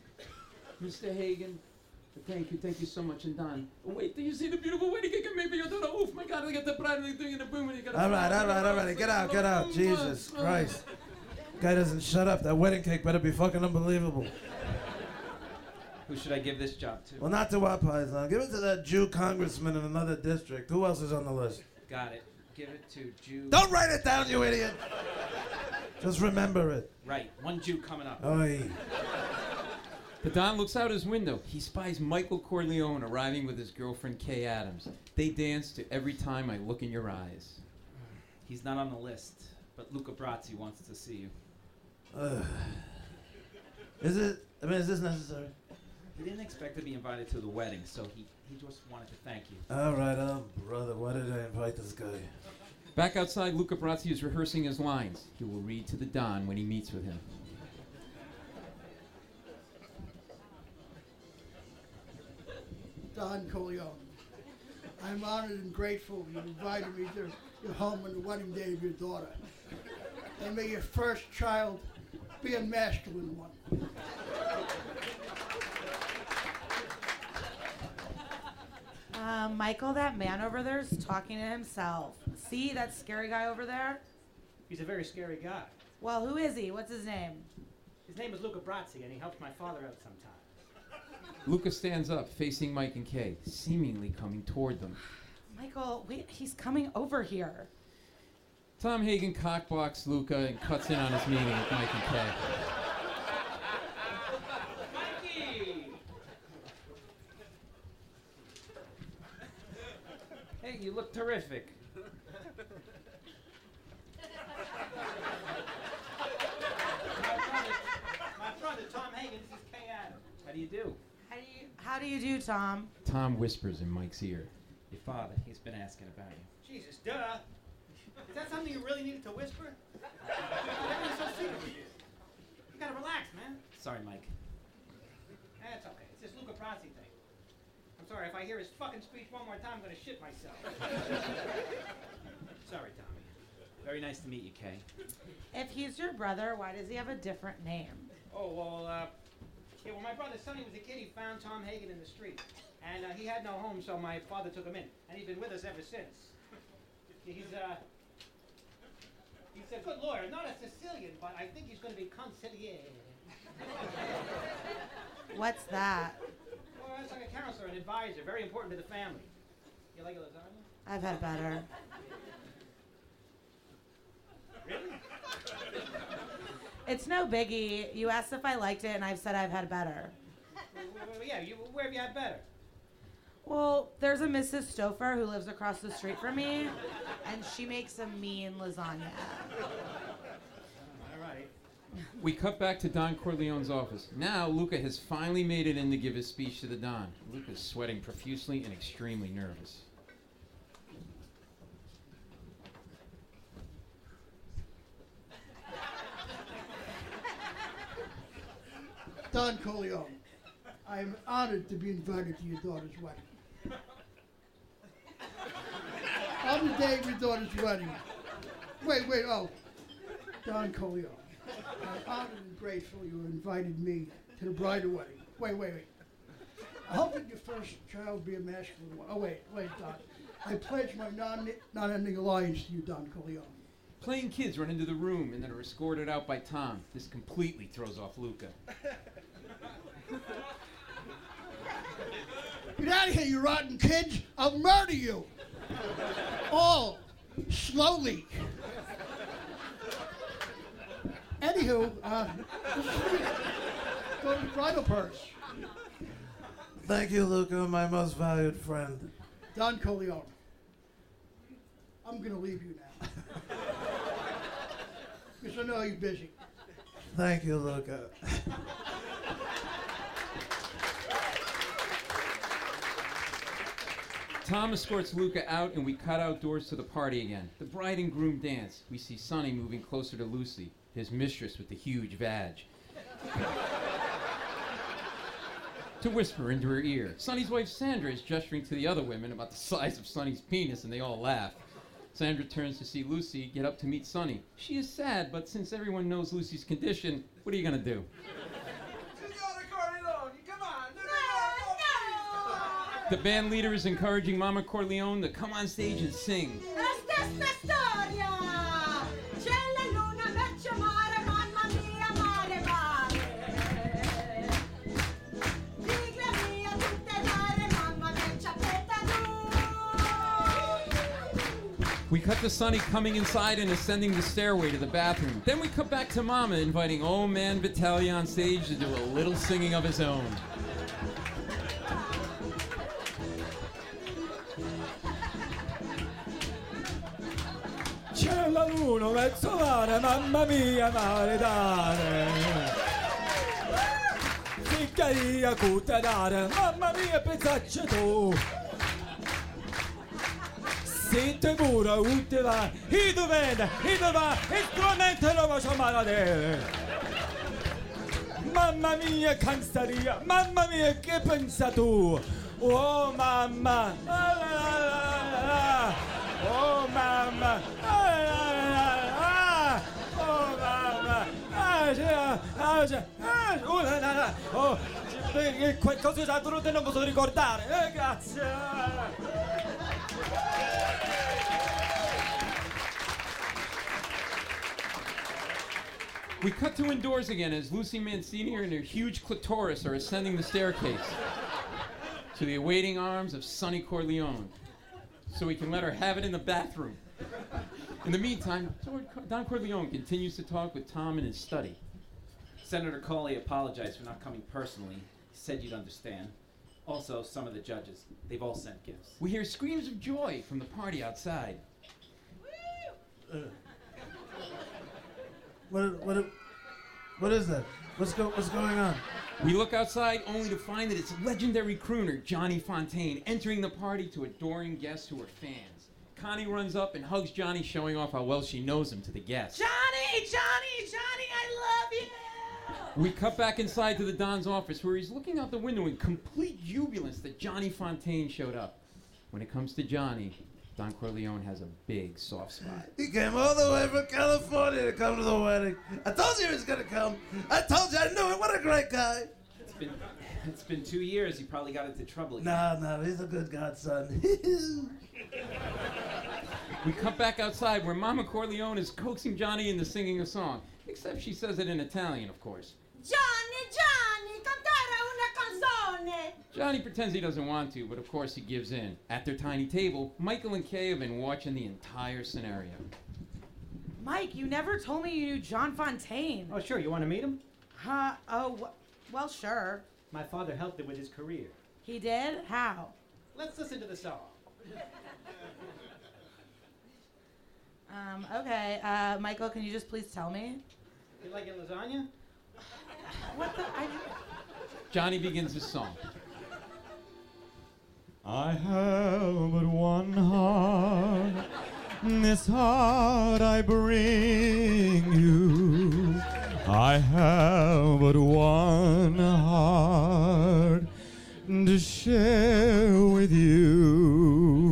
[0.80, 1.12] Mr.
[1.14, 1.58] Hagen,
[2.26, 3.24] Thank you, thank you so much.
[3.24, 5.26] And Don, wait till you see the beautiful wedding cake.
[5.34, 7.44] Maybe you're gonna, oh my God, I got the bride and the thing in the
[7.44, 8.96] boom and you got All right, all right, all right.
[8.96, 9.72] Get out, get out.
[9.72, 10.84] Jesus Christ.
[11.60, 12.42] Guy doesn't shut up.
[12.42, 14.26] That wedding cake better be fucking unbelievable.
[16.08, 17.20] Who should I give this job to?
[17.20, 18.28] Well, not to our Paisan.
[18.30, 20.70] Give it to that Jew congressman in another district.
[20.70, 21.62] Who else is on the list?
[21.88, 22.24] Got it.
[22.56, 23.48] Give it to Jew.
[23.48, 24.74] Don't write it down, you idiot.
[26.02, 26.90] Just remember it.
[27.06, 28.24] Right, one Jew coming up.
[28.24, 28.68] Oi.
[30.22, 31.40] The Don looks out his window.
[31.46, 34.86] He spies Michael Corleone arriving with his girlfriend Kay Adams.
[35.16, 37.60] They dance to Every Time I Look in Your Eyes.
[38.46, 39.44] He's not on the list,
[39.78, 41.30] but Luca Brasi wants to see you.
[42.18, 42.44] Ugh.
[44.02, 44.44] Is it?
[44.62, 45.46] I mean, is this necessary?
[46.18, 49.14] He didn't expect to be invited to the wedding, so he, he just wanted to
[49.24, 49.56] thank you.
[49.74, 52.20] All right, oh brother, why did I invite this guy?
[52.94, 55.24] Back outside, Luca Brasi is rehearsing his lines.
[55.38, 57.18] He will read to the Don when he meets with him.
[63.20, 63.90] Don Corleone.
[65.04, 67.30] I'm honored and grateful you invited me to
[67.62, 69.28] your home on the wedding day of your daughter.
[70.42, 71.80] And may your first child
[72.42, 73.90] be a masculine one.
[79.12, 82.16] Uh, Michael, that man over there is talking to himself.
[82.48, 84.00] See that scary guy over there?
[84.70, 85.64] He's a very scary guy.
[86.00, 86.70] Well, who is he?
[86.70, 87.32] What's his name?
[88.06, 90.39] His name is Luca Brasi, and he helped my father out sometimes.
[91.46, 94.94] Luca stands up, facing Mike and Kay, seemingly coming toward them.
[95.58, 97.68] Michael, wait, he's coming over here.
[98.78, 102.26] Tom Hagen cockblocks Luca and cuts in on his meeting with Mike and Kay.
[110.62, 111.68] Hey, you look terrific.
[118.38, 120.22] My brother, Tom Hagen, this is Kay Adams.
[120.46, 120.94] How do you do?
[121.90, 122.86] How do you do Tom?
[123.04, 124.46] Tom whispers in Mike's ear.
[124.92, 126.46] Your father, he's been asking about you.
[126.62, 127.42] Jesus, duh.
[128.28, 129.74] Is that something you really needed to whisper?
[129.98, 131.82] Everything's so secret with you.
[132.74, 133.56] You gotta relax, man.
[133.76, 134.22] Sorry, Mike.
[135.60, 136.06] That's okay.
[136.12, 137.10] It's this Luca Brasi thing.
[137.98, 140.54] I'm sorry, if I hear his fucking speech one more time, I'm gonna shit myself.
[142.70, 143.20] sorry, Tommy.
[143.84, 144.78] Very nice to meet you, Kay.
[145.52, 148.10] If he's your brother, why does he have a different name?
[148.32, 149.06] Oh, well, uh,
[149.90, 150.98] yeah, well, my brother Sonny was a kid.
[150.98, 152.40] He found Tom Hagen in the street.
[152.82, 154.84] And uh, he had no home, so my father took him in.
[155.08, 156.30] And he's been with us ever since.
[157.24, 157.76] He's, uh,
[159.54, 160.30] he's a good lawyer.
[160.30, 162.94] Not a Sicilian, but I think he's going to be consigliere.
[165.36, 166.14] What's that?
[166.80, 169.20] Well, that's like a counselor, an advisor, very important to the family.
[169.98, 170.62] You like a lasagna?
[170.86, 171.62] I've had better.
[174.66, 174.92] Really?
[176.90, 177.94] It's no biggie.
[177.94, 180.10] You asked if I liked it, and I've said I've had better.
[180.74, 182.40] Well, yeah, you, where have you had better?
[183.44, 184.74] Well, there's a Mrs.
[184.74, 186.68] Stouffer who lives across the street from me,
[187.26, 189.06] and she makes a mean lasagna.
[189.62, 189.68] All
[191.20, 191.48] right.
[192.20, 194.08] We cut back to Don Corleone's office.
[194.16, 197.06] Now, Luca has finally made it in to give his speech to the Don.
[197.32, 199.82] Luca's sweating profusely and extremely nervous.
[209.32, 210.16] Don Corleone.
[210.88, 213.22] I am honored to be invited to your daughter's wedding.
[216.44, 217.88] On the day of your daughter's wedding.
[218.84, 219.48] Wait, wait, oh.
[220.44, 221.06] Don Corleone.
[221.82, 224.08] I'm honored and grateful you invited me
[224.40, 225.22] to the bridal wedding.
[225.38, 225.86] Wait, wait, wait.
[226.90, 229.06] I hope that your first child be a masculine one.
[229.08, 229.94] Oh, wait, wait, Don.
[230.44, 233.44] I pledge my non non-ending alliance to you, Don Corleone.
[234.00, 236.80] Playing kids run into the room and then are escorted out by Tom.
[236.94, 238.48] This completely throws off Luca.
[242.78, 244.20] Get out of here, you rotten kids!
[244.38, 245.24] I'll murder you!
[246.50, 246.98] All
[247.50, 248.26] slowly.
[251.42, 252.26] Anywho, uh,
[254.22, 255.26] go to the bridal purse.
[256.86, 259.10] Thank you, Luca, my most valued friend.
[259.56, 260.22] Don Corleone.
[262.06, 263.08] I'm gonna leave you now.
[265.42, 266.28] Because I know you're busy.
[267.16, 268.10] Thank you, Luca.
[274.50, 277.48] Tom escorts Luca out, and we cut outdoors to the party again.
[277.60, 278.82] The bride and groom dance.
[278.90, 282.56] We see Sonny moving closer to Lucy, his mistress with the huge vag.
[286.00, 287.14] to whisper into her ear.
[287.16, 290.82] Sonny's wife Sandra is gesturing to the other women about the size of Sonny's penis,
[290.82, 291.52] and they all laugh.
[292.12, 294.42] Sandra turns to see Lucy get up to meet Sonny.
[294.56, 298.04] She is sad, but since everyone knows Lucy's condition, what are you gonna do?
[299.14, 300.86] Signora Corleone, come on.
[300.96, 301.20] No, no,
[303.10, 306.62] The band leader is encouraging Mama Corleone to come on stage and sing.
[306.76, 308.28] Esta è sta storia!
[309.42, 313.18] C'è la luna, vecchio mare, mamma mia, mare, mare!
[315.82, 319.00] Figlia mia, tutte mare, mamma mia, ciappetta
[322.10, 325.42] We cut to Sonny coming inside and ascending the stairway to the bathroom.
[325.44, 329.02] Then we cut back to Mama inviting Old Man Vitalia on stage to do a
[329.12, 330.24] little singing of his own.
[339.80, 342.26] Mare, mamma mia, mare dare.
[344.62, 348.34] Figlia di acuta dare, mamma mia, pezzaccia tu.
[350.82, 356.58] Sente pure, ultima, i dovete, i dovete, il strumento lo faccio male
[358.52, 362.20] Mamma mia, canzaria, mamma mia, che pensa tu?
[362.58, 363.94] Oh mamma,
[366.48, 367.79] oh mamma,
[375.78, 378.42] qualcosa non posso ricordare, eh, grazie.
[386.42, 390.42] We cut to indoors again as Lucy Mancini and her huge clitoris are ascending the
[390.42, 391.14] staircase
[392.38, 394.48] to the awaiting arms of Sonny Corleone
[395.36, 396.96] so we can let her have it in the bathroom.
[398.06, 398.74] In the meantime,
[399.28, 401.76] Don Corleone continues to talk with Tom in his study.
[402.64, 404.94] Senator Coley apologized for not coming personally.
[404.94, 405.00] He
[405.34, 406.28] said you'd understand.
[406.86, 409.10] Also, some of the judges, they've all sent gifts.
[409.20, 411.56] We hear screams of joy from the party outside.
[413.32, 413.38] Uh,
[415.68, 416.26] what, what,
[417.18, 417.64] what is that?
[417.98, 418.94] What's, go, what's going on?
[419.44, 424.06] We look outside only to find that it's legendary crooner Johnny Fontane entering the party
[424.08, 425.79] to adoring guests who are fans.
[426.20, 429.20] Connie runs up and hugs Johnny, showing off how well she knows him to the
[429.20, 429.58] guests.
[429.58, 433.02] Johnny, Johnny, Johnny, I love you.
[433.02, 435.96] We cut back inside to the Don's office where he's looking out the window in
[435.96, 438.78] complete jubilance that Johnny Fontane showed up.
[439.30, 440.36] When it comes to Johnny,
[440.76, 442.86] Don Corleone has a big soft spot.
[442.96, 445.76] He came all the way from California to come to the wedding.
[446.04, 447.16] I told you he was gonna come.
[447.48, 448.40] I told you, I knew it.
[448.40, 449.22] What a great guy.
[449.60, 449.90] It's been,
[450.46, 451.38] it's been two years.
[451.38, 452.78] He probably got into trouble again.
[452.80, 454.20] No, no, he's a good godson.
[456.86, 461.20] We cut back outside where Mama Corleone is coaxing Johnny into singing a song, except
[461.20, 462.72] she says it in Italian, of course.
[463.02, 466.32] Johnny, Johnny, cantare una canzone!
[466.54, 468.96] Johnny pretends he doesn't want to, but of course he gives in.
[469.10, 472.72] At their tiny table, Michael and Kay have been watching the entire scenario.
[474.02, 476.46] Mike, you never told me you knew John Fontane.
[476.50, 476.78] Oh, sure.
[476.78, 477.40] You want to meet him?
[477.76, 478.14] Huh?
[478.26, 479.82] Oh, wh- well, sure.
[480.12, 481.48] My father helped him with his career.
[481.82, 482.38] He did?
[482.48, 482.88] How?
[483.36, 484.20] Let's listen to the song.
[487.92, 488.80] Um, okay.
[488.82, 490.56] Uh, Michael, can you just please tell me?
[491.24, 492.06] You like your lasagna?
[493.36, 493.62] What the?
[493.62, 493.88] I,
[494.90, 495.96] Johnny begins his song.
[498.24, 501.46] I have but one heart.
[502.02, 506.14] This heart I bring you.
[506.66, 510.84] I have but one heart
[511.48, 514.69] to share with you.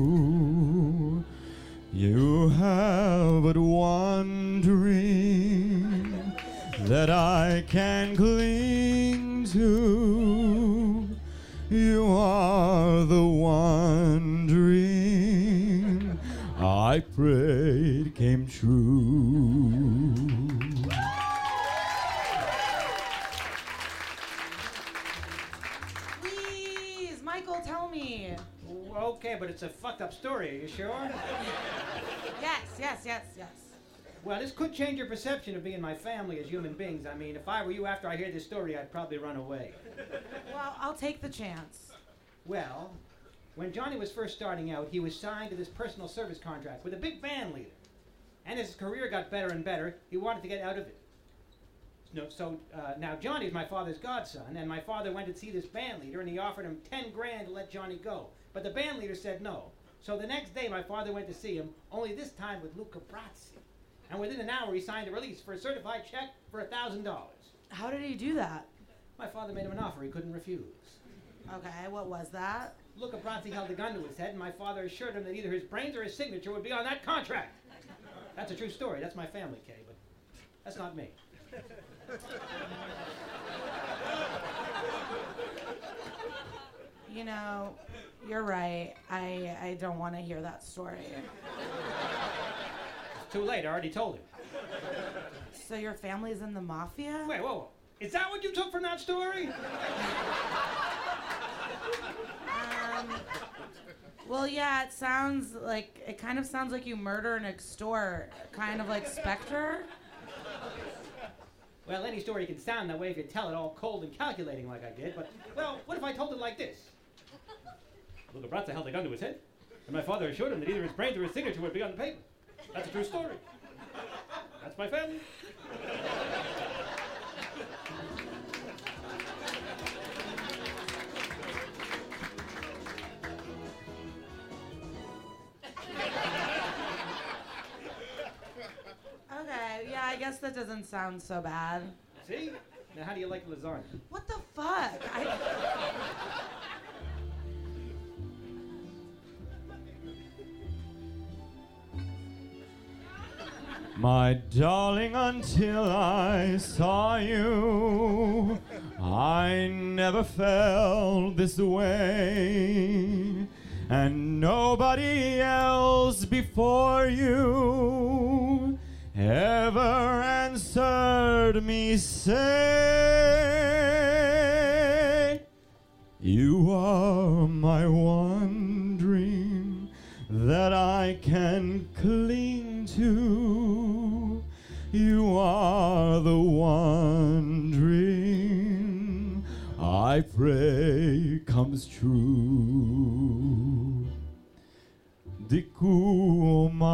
[2.89, 6.33] Have but one dream
[6.85, 11.07] that I can cling to.
[11.69, 16.19] You are the one dream
[16.59, 19.78] I prayed came true.
[29.29, 30.49] Okay, but it's a fucked up story.
[30.57, 31.11] Are you sure?
[32.41, 33.49] Yes, yes, yes, yes.
[34.23, 37.05] Well, this could change your perception of me and my family as human beings.
[37.05, 39.73] I mean, if I were you after I hear this story, I'd probably run away.
[40.55, 41.91] Well, I'll take the chance.
[42.47, 42.93] Well,
[43.57, 46.95] when Johnny was first starting out, he was signed to this personal service contract with
[46.95, 47.71] a big band leader.
[48.47, 50.97] And as his career got better and better, he wanted to get out of it.
[52.15, 55.67] No, so uh, now is my father's godson, and my father went to see this
[55.67, 58.29] band leader, and he offered him ten grand to let Johnny go.
[58.55, 59.73] But the band leader said no.
[60.01, 63.01] So the next day, my father went to see him, only this time with Luca
[63.01, 63.59] Brasi.
[64.11, 67.03] And within an hour, he signed a release for a certified check for a thousand
[67.03, 67.53] dollars.
[67.69, 68.67] How did he do that?
[69.19, 70.63] My father made him an offer he couldn't refuse.
[71.53, 72.77] Okay, what was that?
[72.97, 75.51] Luca Bronzi held a gun to his head, and my father assured him that either
[75.51, 77.55] his brains or his signature would be on that contract.
[78.35, 79.01] That's a true story.
[79.01, 79.97] That's my family, Kay, but
[80.65, 81.11] that's not me.
[87.13, 87.75] You know,
[88.29, 88.95] You're right.
[89.11, 91.07] I I don't want to hear that story.
[93.23, 93.65] It's too late.
[93.65, 94.23] I already told him.
[95.53, 97.25] So your family's in the mafia?
[97.29, 97.69] Wait, whoa, whoa.
[98.01, 99.49] Is that what you took from that story?
[102.49, 103.09] Um,
[104.29, 108.81] well, yeah, it sounds like it kind of sounds like you murder and extort, kind
[108.81, 109.85] of like Spectre.
[111.89, 114.69] Well, any story can sound that way if you tell it all cold and calculating
[114.69, 116.77] like I did, but, well, what if I told it like this?
[118.35, 119.39] Little Bratza held a gun to his head,
[119.87, 121.93] and my father assured him that either his brains or his signature would be on
[121.93, 122.19] the paper.
[122.75, 123.37] That's a true story.
[124.63, 125.21] That's my family.
[140.19, 141.83] Guess that doesn't sound so bad.
[142.27, 142.51] See?
[142.97, 144.01] Now, how do you like lasagna?
[144.09, 145.01] What the fuck?
[145.15, 145.39] I,
[153.97, 158.59] My darling, until I saw you,
[159.03, 163.49] I never felt this way.
[163.91, 168.79] And nobody else before you
[169.19, 172.37] ever answered me, say,
[176.21, 179.89] You are my one dream
[180.31, 184.45] that I can cling to.
[184.93, 189.45] You are the one dream
[189.81, 192.47] I pray comes true.
[195.49, 196.89] Di Kumari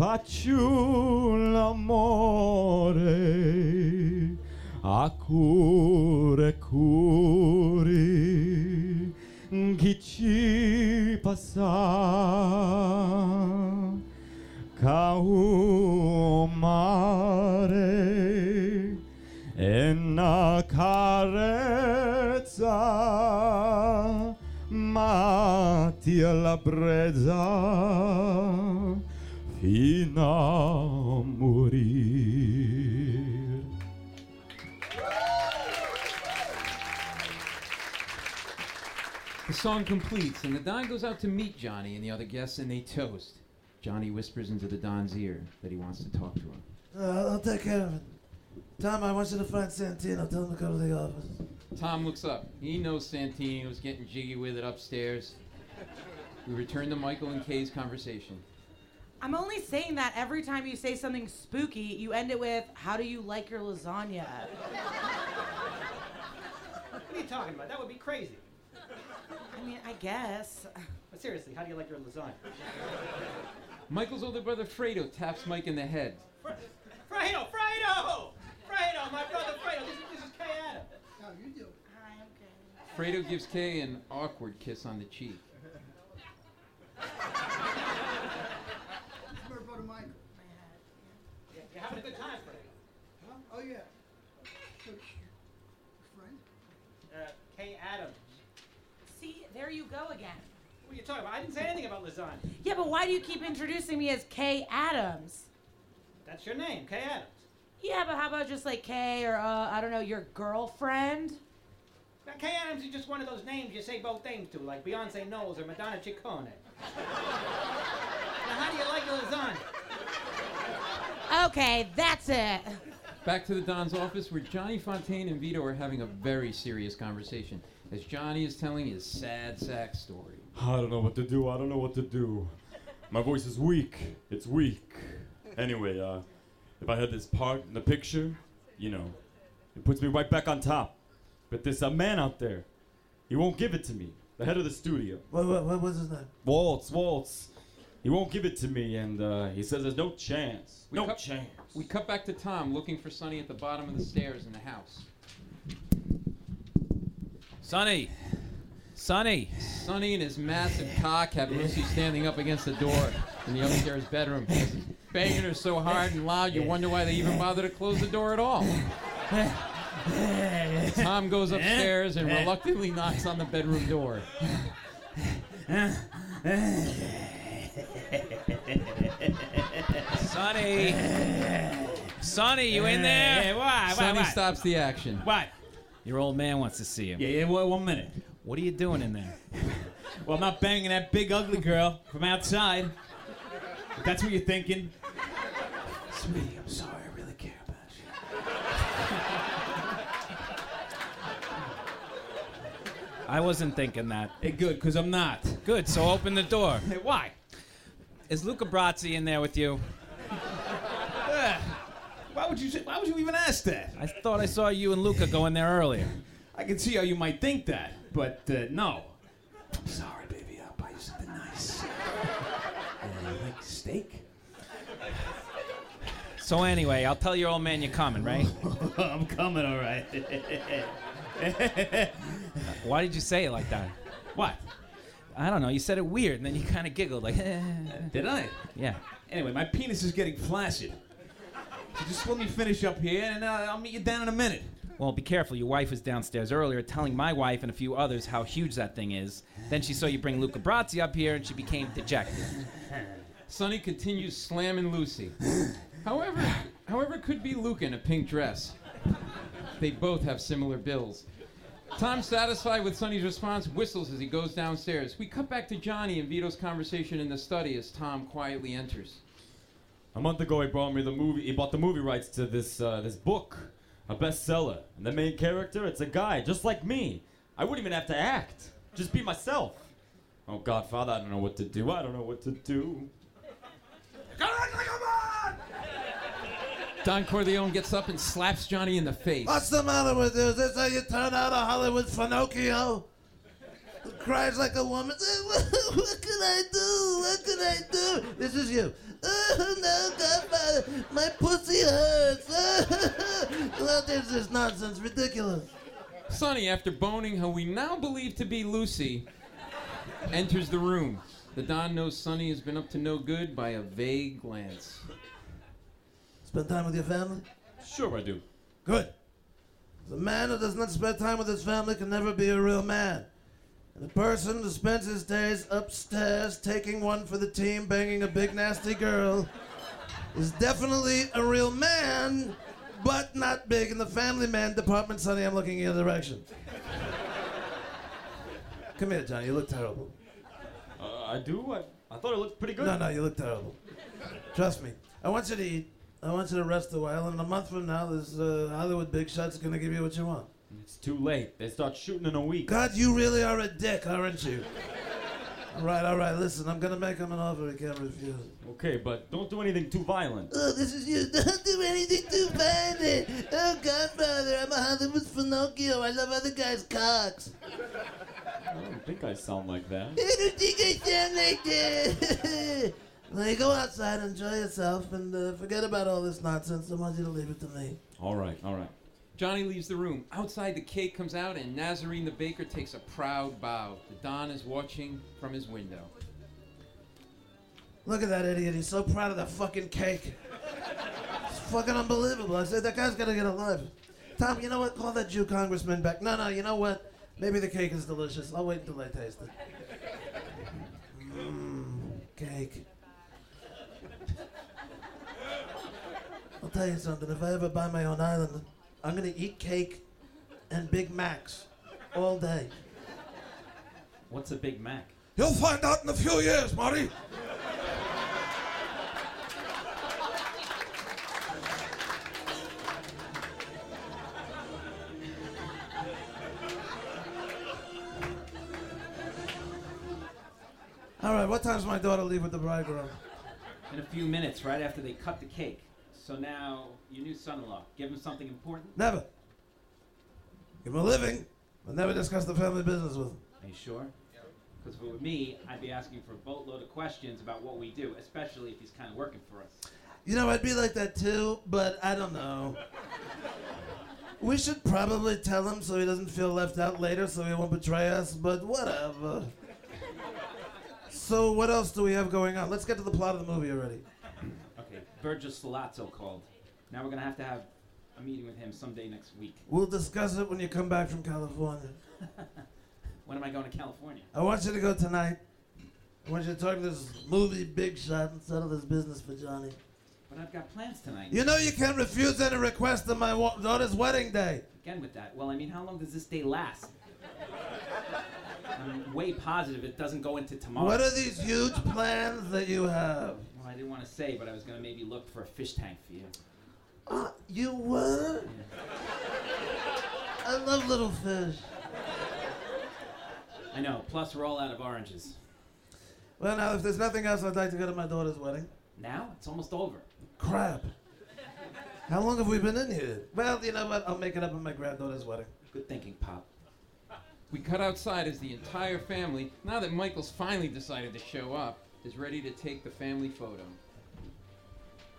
[0.00, 2.88] faccio l'amore
[4.80, 7.92] a cuore curi
[9.76, 11.68] chi ci passa
[14.78, 15.68] caumare
[19.54, 21.98] e una carezza
[24.68, 27.30] ma ti alla brezza
[29.60, 32.80] fino a morire
[39.46, 42.58] The song completes, and the Don goes out to meet Johnny and the other guests,
[42.58, 43.38] and they toast.
[43.82, 46.62] Johnny whispers into the Don's ear that he wants to talk to him.
[46.96, 48.02] Uh, I'll take care of it.
[48.80, 50.30] Tom, I want you to find Santino.
[50.30, 51.26] Tell him to come to the office.
[51.78, 52.48] Tom looks up.
[52.60, 55.34] He knows Santino was getting jiggy with it upstairs.
[56.46, 58.40] We return to Michael and Kay's conversation.
[59.22, 62.96] I'm only saying that every time you say something spooky, you end it with, How
[62.96, 64.26] do you like your lasagna?
[66.90, 67.68] What are you talking about?
[67.68, 68.36] That would be crazy.
[68.74, 70.66] I mean, I guess.
[71.10, 72.32] But seriously, how do you like your lasagna?
[73.90, 76.16] Michael's older brother Fredo taps Mike in the head.
[76.44, 77.46] Fredo!
[77.50, 78.30] Fredo!
[78.68, 79.12] Fredo!
[79.12, 79.84] My brother Fredo!
[79.86, 80.82] This, is- this is Kay Adam.
[81.20, 81.66] How you doing?
[81.98, 82.14] Hi,
[82.96, 83.10] okay.
[83.12, 85.38] Fredo gives Kay an awkward kiss on the cheek.
[89.30, 90.10] This is my brother Michael.
[91.90, 93.28] Yeah, you're a good time, Fredo.
[93.28, 93.34] Huh?
[93.54, 93.76] Oh, yeah.
[94.84, 94.92] So,
[96.16, 96.36] friend?
[97.14, 98.14] Uh, Kay Adams.
[99.20, 100.30] See, there you go again.
[100.86, 101.34] What are you talking about?
[101.34, 102.38] I didn't say anything about lasagna.
[102.64, 105.44] Yeah, but why do you keep introducing me as Kay Adams?
[106.26, 107.26] That's your name, Kay Adams.
[107.82, 111.32] Yeah, but how about just like Kay or, uh, I don't know, your girlfriend?
[112.26, 114.84] Now, Kay Adams is just one of those names you say both names to, like
[114.84, 116.44] Beyonce Knowles or Madonna Ciccone.
[116.96, 117.04] now,
[118.46, 119.56] how do you like your lasagna?
[121.32, 122.60] Okay, that's it.
[123.24, 126.96] Back to the Don's office where Johnny Fontane and Vito are having a very serious
[126.96, 127.62] conversation
[127.92, 130.36] as Johnny is telling his sad sack story.
[130.60, 131.48] I don't know what to do.
[131.48, 132.48] I don't know what to do.
[133.10, 133.96] My voice is weak.
[134.30, 134.92] It's weak.
[135.56, 136.20] Anyway, uh,
[136.80, 138.36] if I had this part in the picture,
[138.78, 139.12] you know,
[139.76, 140.96] it puts me right back on top.
[141.50, 142.64] But there's a man out there.
[143.28, 144.12] He won't give it to me.
[144.38, 145.18] The head of the studio.
[145.30, 146.26] What, what, what was his name?
[146.44, 147.49] Waltz, Waltz.
[148.02, 150.86] He won't give it to me, and uh, he says there's no chance.
[150.90, 151.48] We no cut- chance.
[151.74, 154.52] We cut back to Tom looking for Sonny at the bottom of the stairs in
[154.52, 155.02] the house.
[157.60, 158.08] Sonny!
[158.94, 159.50] Sonny!
[159.60, 163.12] Sonny and his massive cock have Lucy standing up against the door
[163.46, 164.46] in the upstairs bedroom.
[164.48, 164.74] He's
[165.12, 168.06] banging her so hard and loud you wonder why they even bother to close the
[168.06, 168.66] door at all.
[171.02, 174.20] Tom goes upstairs and reluctantly knocks on the bedroom door.
[180.18, 180.94] Sonny!
[182.20, 183.54] Sonny, you in there?
[183.94, 185.16] Sonny stops the action.
[185.24, 185.48] What?
[186.04, 187.20] Your old man wants to see him.
[187.20, 188.10] Yeah, yeah, one, one minute.
[188.44, 189.34] What are you doing in there?
[190.26, 192.90] Well, I'm not banging that big ugly girl from outside.
[193.96, 194.90] If that's what you're thinking.
[196.12, 196.92] Sweetie, I'm sorry.
[196.94, 198.04] I really care about you.
[203.28, 204.30] I wasn't thinking that.
[204.40, 205.40] Hey, good, because I'm not.
[205.64, 206.78] Good, so open the door.
[206.88, 207.30] Hey, why?
[208.30, 209.80] Is Luca Brasi in there with you?
[210.30, 211.60] Ugh.
[212.32, 213.92] why would you Why would you even ask that?
[213.98, 216.06] I thought I saw you and Luca go in there earlier.
[216.54, 219.02] I can see how you might think that, but uh, no.
[219.76, 220.60] I'm sorry, baby.
[220.64, 221.82] I'll buy you something nice.
[221.82, 221.86] Uh,
[223.24, 224.22] you like steak?
[226.38, 228.46] So anyway, I'll tell your old man you're coming, right?
[228.96, 230.04] I'm coming, all right.
[232.84, 233.88] Why did you say it like that?
[234.36, 234.54] What?
[235.36, 235.68] I don't know.
[235.68, 237.36] You said it weird, and then you kind of giggled like.
[238.12, 238.48] Did I?
[238.74, 238.94] Yeah.
[239.30, 240.92] Anyway, my penis is getting flaccid.
[241.98, 244.32] So just let me finish up here, and uh, I'll meet you down in a
[244.32, 244.62] minute.
[244.98, 245.56] Well, be careful.
[245.56, 248.94] Your wife was downstairs earlier telling my wife and a few others how huge that
[248.94, 249.44] thing is.
[249.70, 252.44] Then she saw you bring Luca Brasi up here, and she became dejected.
[253.48, 255.32] Sonny continues slamming Lucy.
[256.04, 256.40] However,
[256.86, 258.72] however, it could be Luca in a pink dress.
[259.80, 261.24] They both have similar bills.
[261.98, 265.18] Tom, satisfied with Sonny's response, whistles as he goes downstairs.
[265.18, 269.18] We cut back to Johnny and Vito's conversation in the study as Tom quietly enters.
[270.14, 271.42] A month ago, he brought me the movie.
[271.42, 273.58] He bought the movie rights to this uh, this book,
[274.08, 274.78] a bestseller.
[274.96, 277.22] And the main character, it's a guy just like me.
[277.56, 278.70] I wouldn't even have to act.
[278.94, 279.74] Just be myself.
[280.48, 281.90] Oh, Godfather, I don't know what to do.
[281.90, 283.08] I don't know what to do.
[287.04, 289.46] Don Corleone gets up and slaps Johnny in the face.
[289.46, 290.42] What's the matter with you?
[290.42, 293.04] Is this how you turn out a Hollywood Finocchio?
[294.02, 295.16] Who cries like a woman?
[295.46, 297.20] what can I do?
[297.20, 298.26] What can I do?
[298.38, 298.92] This is you.
[299.22, 301.04] Oh, no, Godfather.
[301.10, 302.46] My pussy hurts.
[304.06, 304.98] this is nonsense?
[305.00, 305.64] Ridiculous.
[306.28, 309.26] Sonny, after boning who we now believe to be Lucy,
[310.32, 311.18] enters the room.
[311.54, 315.00] The Don knows Sonny has been up to no good by a vague glance.
[316.50, 317.40] Spend time with your family?
[317.86, 318.40] Sure, I do.
[318.84, 319.08] Good.
[320.08, 322.82] The man who does not spend time with his family can never be a real
[322.82, 323.24] man.
[323.94, 328.26] And a person who spends his days upstairs taking one for the team, banging a
[328.26, 329.48] big nasty girl,
[330.36, 332.56] is definitely a real man,
[333.04, 335.20] but not big in the family man department.
[335.20, 336.44] Sonny, I'm looking in your direction.
[338.98, 339.46] Come here, Johnny.
[339.46, 340.10] You look terrible.
[340.98, 341.72] Uh, I do?
[341.72, 341.82] I,
[342.12, 342.86] I thought it looked pretty good.
[342.86, 343.76] No, no, you look terrible.
[344.56, 344.90] Trust me.
[345.22, 345.92] I want you to eat.
[346.22, 347.28] I want you to rest a while.
[347.28, 350.26] And a month from now, this uh, Hollywood big shot's gonna give you what you
[350.26, 350.46] want.
[350.82, 351.58] It's too late.
[351.58, 352.66] They start shooting in a week.
[352.66, 354.62] God, you really are a dick, aren't you?
[355.76, 356.36] all right, all right.
[356.36, 358.34] Listen, I'm gonna make him an offer he can't refuse.
[358.70, 360.50] Okay, but don't do anything too violent.
[360.54, 361.26] Oh, this is you.
[361.32, 363.28] Don't do anything too violent.
[363.52, 366.02] Oh, Godfather, I'm a Hollywood Finocchio.
[366.02, 367.52] I love other guys' cocks.
[368.68, 370.08] I don't think I sound like that.
[370.18, 372.94] I don't think I sound like that.
[373.32, 376.90] now you go outside, enjoy yourself, and uh, forget about all this nonsense.
[376.90, 377.96] I want you to leave it to me.
[378.20, 378.90] All right, all right.
[379.36, 380.24] Johnny leaves the room.
[380.32, 383.96] Outside, the cake comes out, and Nazorine the baker takes a proud bow.
[384.10, 386.02] The Don is watching from his window.
[388.04, 388.74] Look at that idiot.
[388.74, 390.34] He's so proud of that fucking cake.
[391.48, 392.56] It's fucking unbelievable.
[392.56, 393.80] I said, that guy's gotta get a life.
[394.38, 394.96] Tom, you know what?
[394.96, 396.20] Call that Jew congressman back.
[396.20, 397.12] No, no, you know what?
[397.38, 398.52] Maybe the cake is delicious.
[398.54, 399.48] I'll wait until I taste it.
[401.34, 402.84] Mmm, cake.
[406.62, 407.30] I'll tell you something.
[407.30, 408.64] If I ever buy my own island,
[409.02, 410.04] I'm gonna eat cake
[410.70, 411.66] and Big Macs
[412.14, 412.68] all day.
[414.28, 415.08] What's a Big Mac?
[415.36, 417.08] You'll find out in a few years, Marty.
[431.22, 433.08] All right, what time's my daughter leave with the bridegroom?
[433.92, 435.80] In a few minutes, right after they cut the cake.
[436.24, 438.96] So now, your new son-in-law, give him something important?
[438.96, 439.24] Never.
[440.84, 441.46] Give him a living,
[441.86, 443.36] but never discuss the family business with him.
[443.62, 444.06] Are you sure?
[444.82, 447.78] Because if it were me, I'd be asking for a boatload of questions about what
[447.78, 449.92] we do, especially if he's kind of working for us.
[450.24, 452.76] You know, I'd be like that too, but I don't know.
[454.42, 457.72] We should probably tell him so he doesn't feel left out later, so he won't
[457.72, 459.44] betray us, but whatever.
[461.10, 462.70] So, what else do we have going on?
[462.70, 464.00] Let's get to the plot of the movie already.
[465.22, 466.42] Virgil Sollozzo called.
[466.92, 467.62] Now we're gonna have to have
[468.18, 469.56] a meeting with him someday next week.
[469.68, 471.88] We'll discuss it when you come back from California.
[473.30, 474.24] When am I going to California?
[474.34, 475.36] I want you to go tonight.
[476.26, 479.36] I want you to talk to this movie big shot and settle this business for
[479.36, 479.70] Johnny.
[480.28, 481.28] But I've got plans tonight.
[481.30, 484.62] You know you can't refuse any request on my wa- daughter's wedding day.
[484.82, 485.36] Again with that.
[485.36, 486.86] Well, I mean, how long does this day last?
[488.78, 490.86] I'm way positive it doesn't go into tomorrow.
[490.86, 493.36] What are these huge plans that you have?
[493.58, 495.74] Well, I didn't want to say, but I was gonna maybe look for a fish
[495.74, 496.24] tank for you.
[497.06, 498.42] Uh, you were?
[500.46, 501.56] I love little fish.
[503.74, 504.04] I know.
[504.08, 505.34] Plus, we're all out of oranges.
[506.38, 508.66] Well, now, if there's nothing else, I'd like to go to my daughter's wedding.
[508.98, 509.98] Now it's almost over.
[510.38, 510.84] Crap.
[512.08, 513.22] How long have we been in here?
[513.34, 514.08] Well, you know what?
[514.08, 515.46] I'll make it up at my granddaughter's wedding.
[515.72, 516.44] Good thinking, Pop.
[517.52, 521.78] We cut outside as the entire family, now that Michael's finally decided to show up,
[522.04, 523.64] is ready to take the family photo.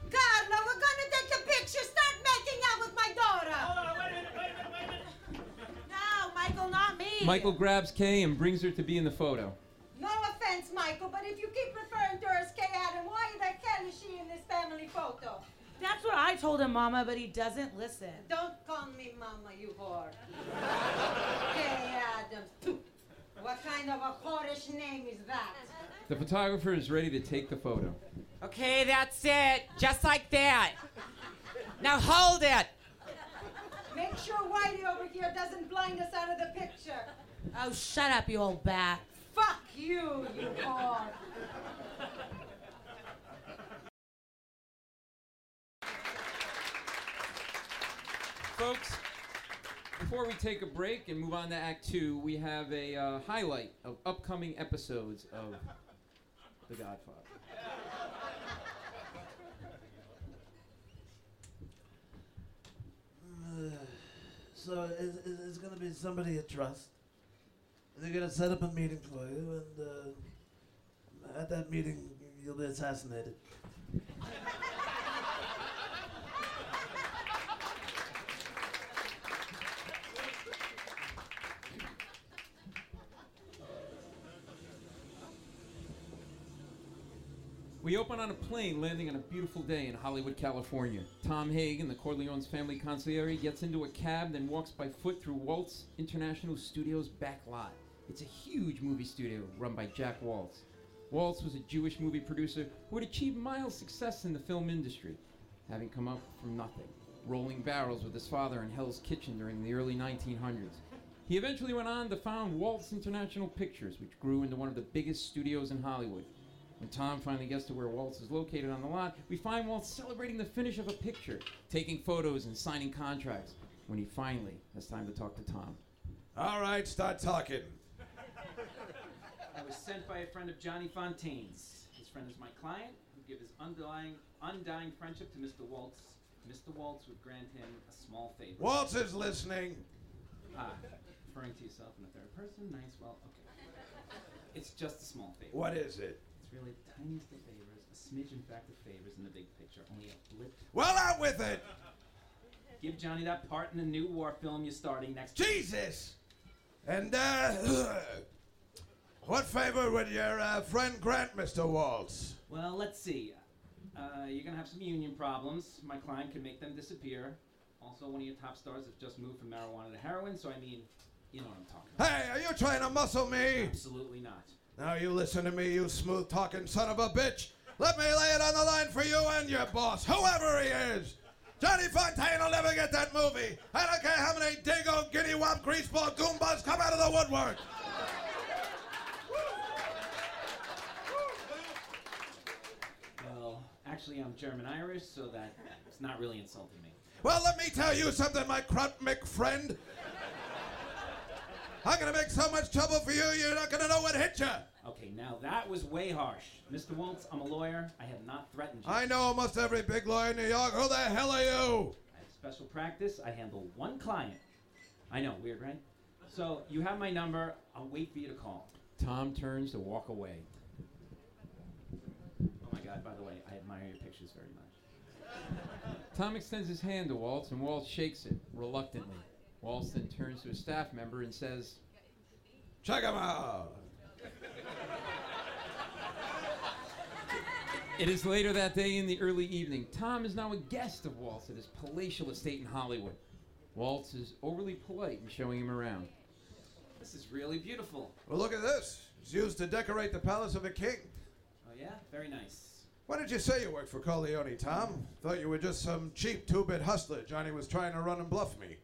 [0.10, 1.84] Carla, we're gonna take a picture.
[1.84, 3.52] Start making out with my daughter.
[3.52, 5.84] Hold on, wait a minute, wait a minute, wait a minute.
[5.90, 7.26] No, Michael, not me.
[7.26, 9.54] Michael grabs Kay and brings her to be in the photo.
[10.00, 13.68] No offense, Michael, but if you keep referring to her as Kay Adam, why the
[13.68, 15.42] hell is she in this family photo?
[15.82, 18.10] That's what I told him, Mama, but he doesn't listen.
[18.30, 20.12] Don't call me Mama, you whore.
[21.54, 22.50] Kay Adams.
[22.64, 22.80] Pooh.
[23.42, 25.56] What kind of a whorish name is that?
[26.08, 27.96] The photographer is ready to take the photo.
[28.44, 29.64] Okay, that's it.
[29.80, 30.74] Just like that.
[31.82, 32.68] Now hold it.
[33.96, 37.06] Make sure Whitey over here doesn't blind us out of the picture.
[37.60, 39.00] Oh, shut up, you old bat.
[39.34, 41.08] Fuck you, you whore.
[48.62, 48.96] Folks,
[50.00, 53.20] before we take a break and move on to Act Two, we have a uh,
[53.26, 55.56] highlight of upcoming episodes of
[56.70, 57.18] The Godfather.
[64.54, 66.90] So it's, is going to be somebody you trust.
[67.98, 69.88] They're going to set up a meeting for you, and
[71.36, 72.12] uh, at that meeting,
[72.46, 73.34] you'll be assassinated.
[87.84, 91.02] We open on a plane landing on a beautiful day in Hollywood, California.
[91.28, 95.34] Tom Hagen, the Corleone's family concierge, gets into a cab, then walks by foot through
[95.34, 97.74] Waltz International Studios' back lot.
[98.08, 100.60] It's a huge movie studio run by Jack Waltz.
[101.10, 105.18] Waltz was a Jewish movie producer who had achieved mild success in the film industry,
[105.68, 106.88] having come up from nothing,
[107.26, 110.76] rolling barrels with his father in Hell's Kitchen during the early 1900s.
[111.28, 114.82] He eventually went on to found Waltz International Pictures, which grew into one of the
[114.82, 116.26] biggest studios in Hollywood.
[116.82, 119.88] When Tom finally gets to where Waltz is located on the lot, we find Waltz
[119.88, 123.54] celebrating the finish of a picture, taking photos and signing contracts.
[123.86, 125.76] When he finally has time to talk to Tom.
[126.36, 127.62] All right, start talking.
[129.56, 131.86] I was sent by a friend of Johnny Fontane's.
[131.92, 135.68] His friend is my client, who give his undying, undying friendship to Mr.
[135.70, 136.02] Waltz.
[136.50, 136.74] Mr.
[136.74, 138.56] Waltz would grant him a small favor.
[138.58, 139.76] Waltz is listening.
[140.58, 140.72] Ah,
[141.28, 142.72] referring to yourself in the third person?
[142.72, 144.18] Nice, well, okay.
[144.56, 145.56] It's just a small favor.
[145.56, 146.20] What is it?
[146.52, 149.46] It's really the tiniest of favors, a smidge, in fact, of favors in the big
[149.58, 149.82] picture.
[149.92, 150.54] Only a blip.
[150.74, 151.64] Well, out with it.
[152.82, 156.16] Give Johnny that part in the new war film you're starting next Jesus!
[156.88, 157.52] And, uh,
[159.28, 161.66] what favor would your uh, friend grant, Mr.
[161.66, 162.34] Waltz?
[162.50, 163.34] Well, let's see.
[163.96, 165.80] Uh, you're gonna have some union problems.
[165.86, 167.38] My client can make them disappear.
[167.82, 170.60] Also, one of your top stars has just moved from marijuana to heroin, so I
[170.60, 170.82] mean,
[171.32, 172.10] you know what I'm talking about.
[172.10, 173.64] Hey, are you trying to muscle me?
[173.64, 174.44] Absolutely not.
[174.82, 177.50] Now you listen to me, you smooth talking son of a bitch.
[177.78, 181.18] Let me lay it on the line for you and your boss, whoever he is.
[181.62, 183.60] Johnny Fontane will never get that movie.
[183.76, 187.58] I don't care how many dingo, guinea wop, greaseball goombas come out of the woodwork.
[193.30, 195.54] Well, actually, I'm German Irish, so that
[195.86, 196.90] it's not really insulting me.
[197.22, 199.78] Well, let me tell you something, my Krutmik friend.
[201.86, 204.48] I'm gonna make so much trouble for you, you're not gonna know what hit you.
[204.88, 206.44] Okay, now that was way harsh.
[206.72, 206.92] Mr.
[206.92, 207.92] Waltz, I'm a lawyer.
[208.00, 208.92] I have not threatened you.
[208.92, 210.72] I know almost every big lawyer in New York.
[210.74, 211.96] Who the hell are you?
[212.16, 213.20] I have special practice.
[213.24, 214.40] I handle one client.
[215.12, 215.80] I know, weird, right?
[216.28, 217.54] So you have my number.
[217.76, 218.70] I'll wait for you to call.
[219.04, 220.38] Tom turns to walk away.
[222.44, 223.04] Oh my God!
[223.04, 224.62] By the way, I admire your pictures very much.
[226.18, 229.16] Tom extends his hand to Waltz, and Waltz shakes it reluctantly.
[229.62, 231.76] Waltz then turns to a staff member and says,
[232.84, 233.74] Check him out.
[238.02, 239.86] It is later that day in the early evening.
[239.92, 243.14] Tom is now a guest of Waltz at his palatial estate in Hollywood.
[243.76, 246.08] Waltz is overly polite in showing him around.
[247.00, 248.12] This is really beautiful.
[248.28, 249.04] Well, look at this.
[249.22, 250.98] It's used to decorate the palace of a king.
[251.68, 252.86] Oh yeah, very nice.
[253.06, 255.06] Why did you say you worked for Corleone, Tom?
[255.22, 258.60] Thought you were just some cheap two-bit hustler Johnny was trying to run and bluff
[258.60, 258.78] me.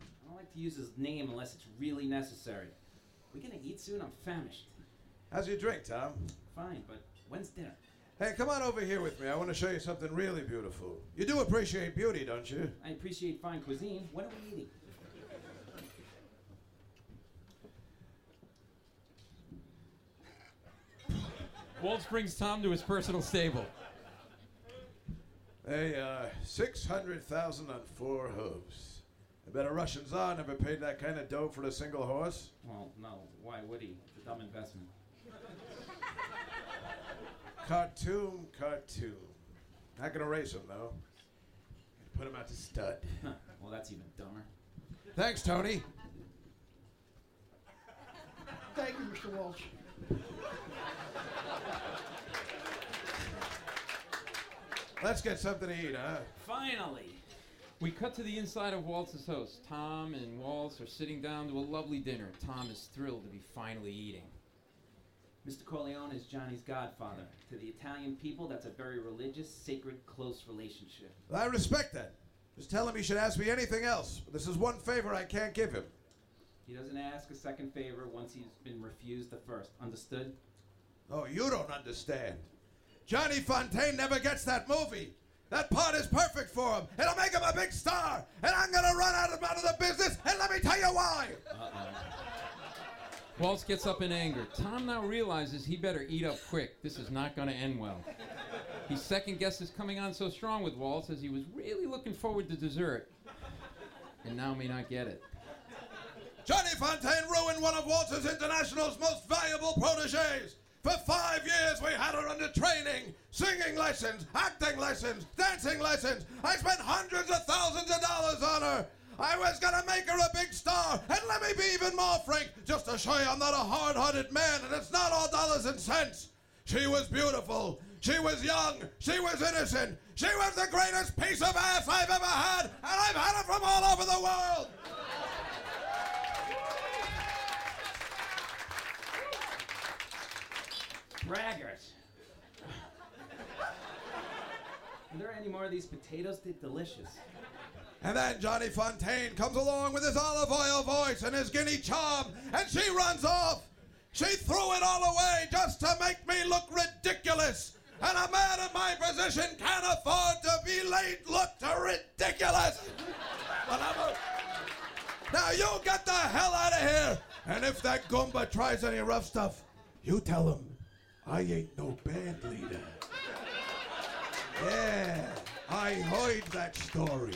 [0.00, 2.68] I don't like to use his name unless it's really necessary.
[3.34, 4.00] We gonna eat soon?
[4.00, 4.68] I'm famished.
[5.32, 6.12] How's your drink, Tom?
[6.56, 7.74] Fine, but when's dinner?
[8.18, 9.28] Hey, come on over here with me.
[9.28, 10.98] I want to show you something really beautiful.
[11.16, 12.70] You do appreciate beauty, don't you?
[12.84, 14.08] I appreciate fine cuisine.
[14.12, 14.68] When are we eating?
[21.80, 23.64] Waltz brings Tom to his personal stable.
[25.68, 29.02] Hey, uh, 600,000 on four hooves.
[29.46, 32.50] I bet a Russian Tsar never paid that kind of dough for a single horse.
[32.64, 33.20] Well, no.
[33.42, 33.96] Why would he?
[34.06, 34.88] It's a dumb investment.
[37.68, 39.12] Khartoum, Khartoum.
[40.00, 40.94] Not gonna race him, though.
[42.16, 42.96] Put him out to stud.
[43.22, 43.32] Huh.
[43.60, 44.44] Well, that's even dumber.
[45.16, 45.82] Thanks, Tony.
[48.76, 49.36] Thank you, Mr.
[49.36, 49.62] Walsh.
[55.02, 56.18] Let's get something to eat, huh?
[56.46, 57.10] Finally!
[57.80, 59.58] We cut to the inside of Waltz's house.
[59.68, 62.30] Tom and Waltz are sitting down to a lovely dinner.
[62.46, 64.30] Tom is thrilled to be finally eating.
[65.48, 65.64] Mr.
[65.64, 67.22] Corleone is Johnny's godfather.
[67.48, 71.14] To the Italian people, that's a very religious, sacred, close relationship.
[71.32, 72.16] I respect that.
[72.58, 74.20] Just tell him he should ask me anything else.
[74.30, 75.84] This is one favor I can't give him.
[76.66, 79.70] He doesn't ask a second favor once he's been refused the first.
[79.80, 80.34] Understood?
[81.10, 82.34] Oh, you don't understand.
[83.06, 85.14] Johnny Fontane never gets that movie.
[85.48, 86.88] That part is perfect for him.
[86.98, 88.22] It'll make him a big star.
[88.42, 90.94] And I'm gonna run out of, out of the business, and let me tell you
[90.94, 91.28] why.
[93.40, 94.46] Waltz gets up in anger.
[94.54, 96.82] Tom now realizes he better eat up quick.
[96.82, 98.04] This is not going to end well.
[98.88, 102.48] He second guesses coming on so strong with Waltz as he was really looking forward
[102.48, 103.10] to dessert.
[104.24, 105.22] And now may not get it.
[106.44, 110.56] Johnny Fontane ruined one of Walter's International's most valuable proteges.
[110.82, 116.24] For five years, we had her under training, singing lessons, acting lessons, dancing lessons.
[116.42, 118.86] I spent hundreds of thousands of dollars on her.
[119.18, 122.50] I was gonna make her a big star, and let me be even more frank,
[122.64, 125.78] just to show you I'm not a hard-hearted man, and it's not all dollars and
[125.78, 126.28] cents.
[126.66, 127.80] She was beautiful.
[128.00, 128.82] She was young.
[129.00, 129.98] She was innocent.
[130.14, 133.62] She was the greatest piece of ass I've ever had, and I've had her from
[133.64, 134.68] all over the world.
[141.26, 141.82] Braggart!
[145.10, 146.38] Are there any more of these potatoes?
[146.44, 147.18] They're delicious.
[148.02, 152.26] And then Johnny Fontane comes along with his olive oil voice and his guinea charm,
[152.52, 153.66] and she runs off.
[154.12, 157.76] She threw it all away just to make me look ridiculous.
[158.00, 162.88] And a man in my position can't afford to be late look ridiculous.
[163.66, 164.16] Whatever.
[165.32, 167.18] Now you get the hell out of here.
[167.46, 169.62] And if that Goomba tries any rough stuff,
[170.02, 170.64] you tell him
[171.26, 172.80] I ain't no band leader.
[174.64, 175.26] Yeah,
[175.68, 177.34] I heard that story.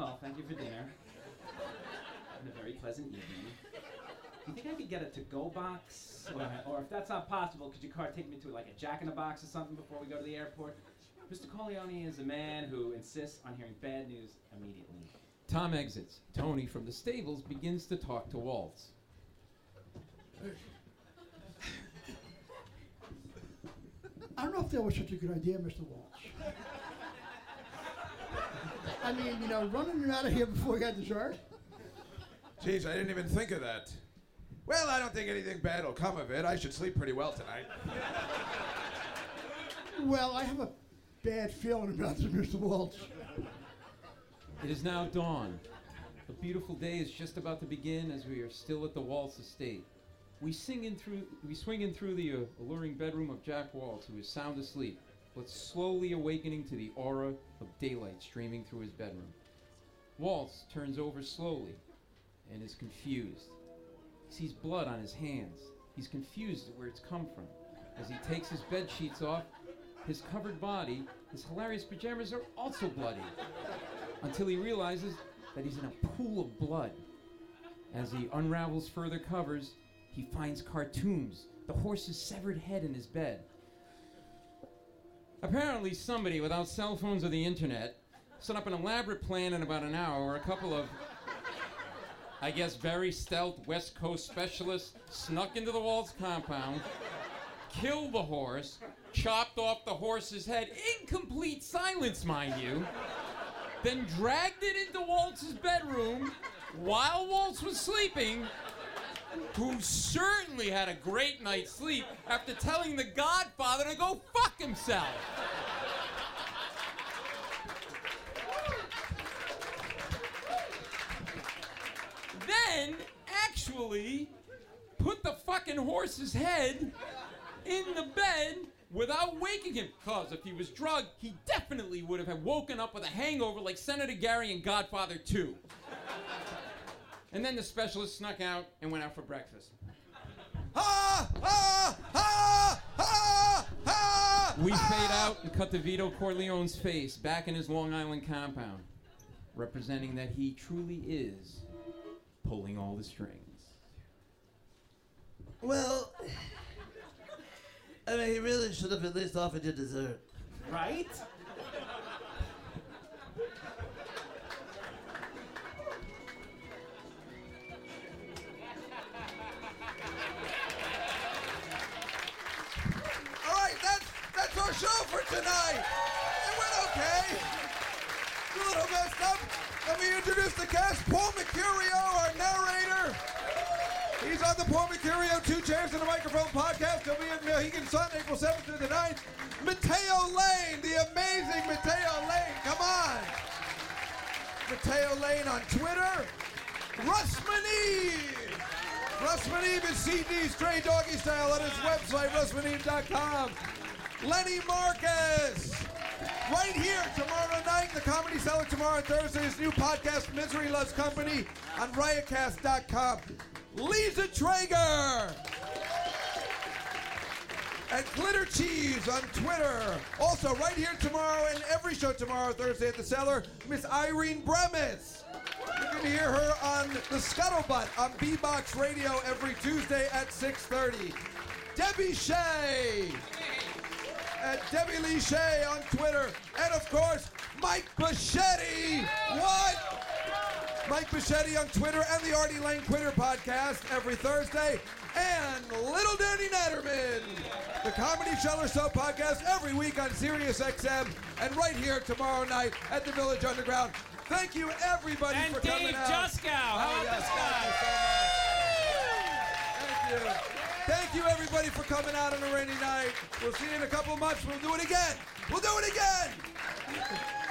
[0.00, 0.90] Well, thank you for dinner.
[2.40, 3.22] And a very pleasant evening.
[3.22, 6.26] Do you think I could get a to-go box?
[6.34, 9.02] Or, or if that's not possible, could your car take me to like a Jack
[9.02, 10.78] in the Box or something before we go to the airport?
[11.30, 11.54] Mr.
[11.54, 15.02] Corleone is a man who insists on hearing bad news immediately.
[15.48, 16.20] Tom exits.
[16.34, 18.86] Tony from the stables begins to talk to Waltz.
[24.38, 25.80] I don't know if that was such a good idea, Mr.
[25.80, 26.54] Walsh.
[29.02, 31.36] I mean, you know, running you out of here before you got dessert.
[32.62, 33.90] Jeez, I didn't even think of that.
[34.66, 36.44] Well, I don't think anything bad will come of it.
[36.44, 37.64] I should sleep pretty well tonight.
[40.02, 40.68] Well, I have a
[41.24, 42.54] bad feeling about this, Mr.
[42.54, 42.96] Walsh.
[44.62, 45.58] It is now dawn.
[46.28, 49.38] A beautiful day is just about to begin as we are still at the Waltz
[49.38, 49.84] estate.
[50.40, 54.06] We sing in through, we swing in through the uh, alluring bedroom of Jack Waltz,
[54.06, 55.00] who is sound asleep,
[55.36, 59.32] but slowly awakening to the aura of daylight streaming through his bedroom.
[60.18, 61.74] Waltz turns over slowly
[62.52, 63.50] and is confused.
[64.28, 65.60] He sees blood on his hands.
[65.96, 67.44] He's confused at where it's come from.
[67.98, 69.44] As he takes his bed sheets off,
[70.06, 73.20] his covered body, his hilarious pajamas are also bloody.
[74.22, 75.14] Until he realizes
[75.54, 76.92] that he's in a pool of blood.
[77.94, 79.72] As he unravels further covers,
[80.10, 83.40] he finds Khartoum's, the horse's severed head in his bed.
[85.42, 87.96] Apparently, somebody without cell phones or the internet
[88.40, 90.26] set up an elaborate plan in about an hour.
[90.26, 90.86] Where a couple of,
[92.42, 96.82] I guess, very stealth West Coast specialists snuck into the Waltz compound,
[97.70, 98.78] killed the horse,
[99.12, 102.86] chopped off the horse's head in complete silence, mind you,
[103.82, 106.32] then dragged it into Waltz's bedroom
[106.82, 108.46] while Waltz was sleeping,
[109.54, 115.06] who certainly had a great night's sleep after telling the Godfather to go fuck himself.
[122.46, 122.94] then
[123.44, 124.28] actually
[124.98, 126.92] put the fucking horse's head
[127.64, 128.56] in the bed
[128.90, 129.88] without waking him.
[130.04, 133.78] Cause if he was drugged, he definitely would have woken up with a hangover like
[133.78, 135.54] Senator Geary in Godfather 2.
[137.32, 139.70] And then the specialist snuck out and went out for breakfast.
[144.58, 148.82] We fade out and cut to Vito Corleone's face back in his Long Island compound,
[149.54, 151.60] representing that he truly is
[152.46, 153.36] pulling all the strings.
[155.62, 156.12] Well,
[158.06, 160.20] I mean, he really should have at least offered you dessert.
[160.70, 161.08] Right?
[179.90, 181.04] Let me introduce the cast.
[181.10, 183.12] Paul Mecurio, our narrator.
[184.22, 187.02] He's on the Paul Mecurio Two Chairs and a Microphone podcast.
[187.02, 189.18] He'll be in Mohegan Sun April 7th through the 9th.
[189.66, 192.54] Matteo Lane, the amazing Matteo Lane.
[192.62, 193.18] Come on.
[194.70, 196.24] Matteo Lane on Twitter.
[197.04, 198.62] Russ Meneve.
[199.22, 203.50] Russ Meneve is CD Stray Doggy Style on his website, russmeneve.com.
[204.22, 205.74] Lenny Marcus.
[206.50, 210.92] Right here tomorrow night, the Comedy Cellar tomorrow and Thursday, his new podcast, Misery Loves
[210.92, 211.46] Company,
[211.78, 213.18] on riotcast.com.
[213.76, 215.34] Lisa Traeger.
[217.92, 219.98] And Glitter Cheese on Twitter.
[220.20, 225.22] Also, right here tomorrow and every show tomorrow, Thursday at the Cellar, Miss Irene Bremis.
[225.66, 231.14] You can hear her on the Scuttlebutt on B-Box Radio every Tuesday at 6.30.
[231.74, 233.08] Debbie Shea
[234.42, 236.28] at Debbie Lee Shea on Twitter.
[236.62, 237.30] And of course,
[237.62, 239.04] Mike Bocchetti.
[239.38, 239.76] What?
[240.88, 244.80] Mike Bocchetti on Quitter and the Artie Lange Twitter podcast every Thursday.
[245.16, 247.20] And Little Danny Naturman,
[247.84, 251.08] the Comedy Cellar Show podcast every week on Sirius XM
[251.42, 253.92] and right here tomorrow night at the Village Underground.
[254.28, 256.06] Thank you, everybody, And for Dave coming out.
[256.08, 256.46] Juskow.
[256.46, 257.50] Oh, How Oh, about yes, this guy?
[260.10, 260.59] Thank you.
[260.86, 263.12] Thank you, everybody, for coming out on a rainy night.
[263.42, 264.44] We'll see you in a couple months.
[264.46, 265.16] We'll do it again.
[265.50, 267.49] We'll do it again.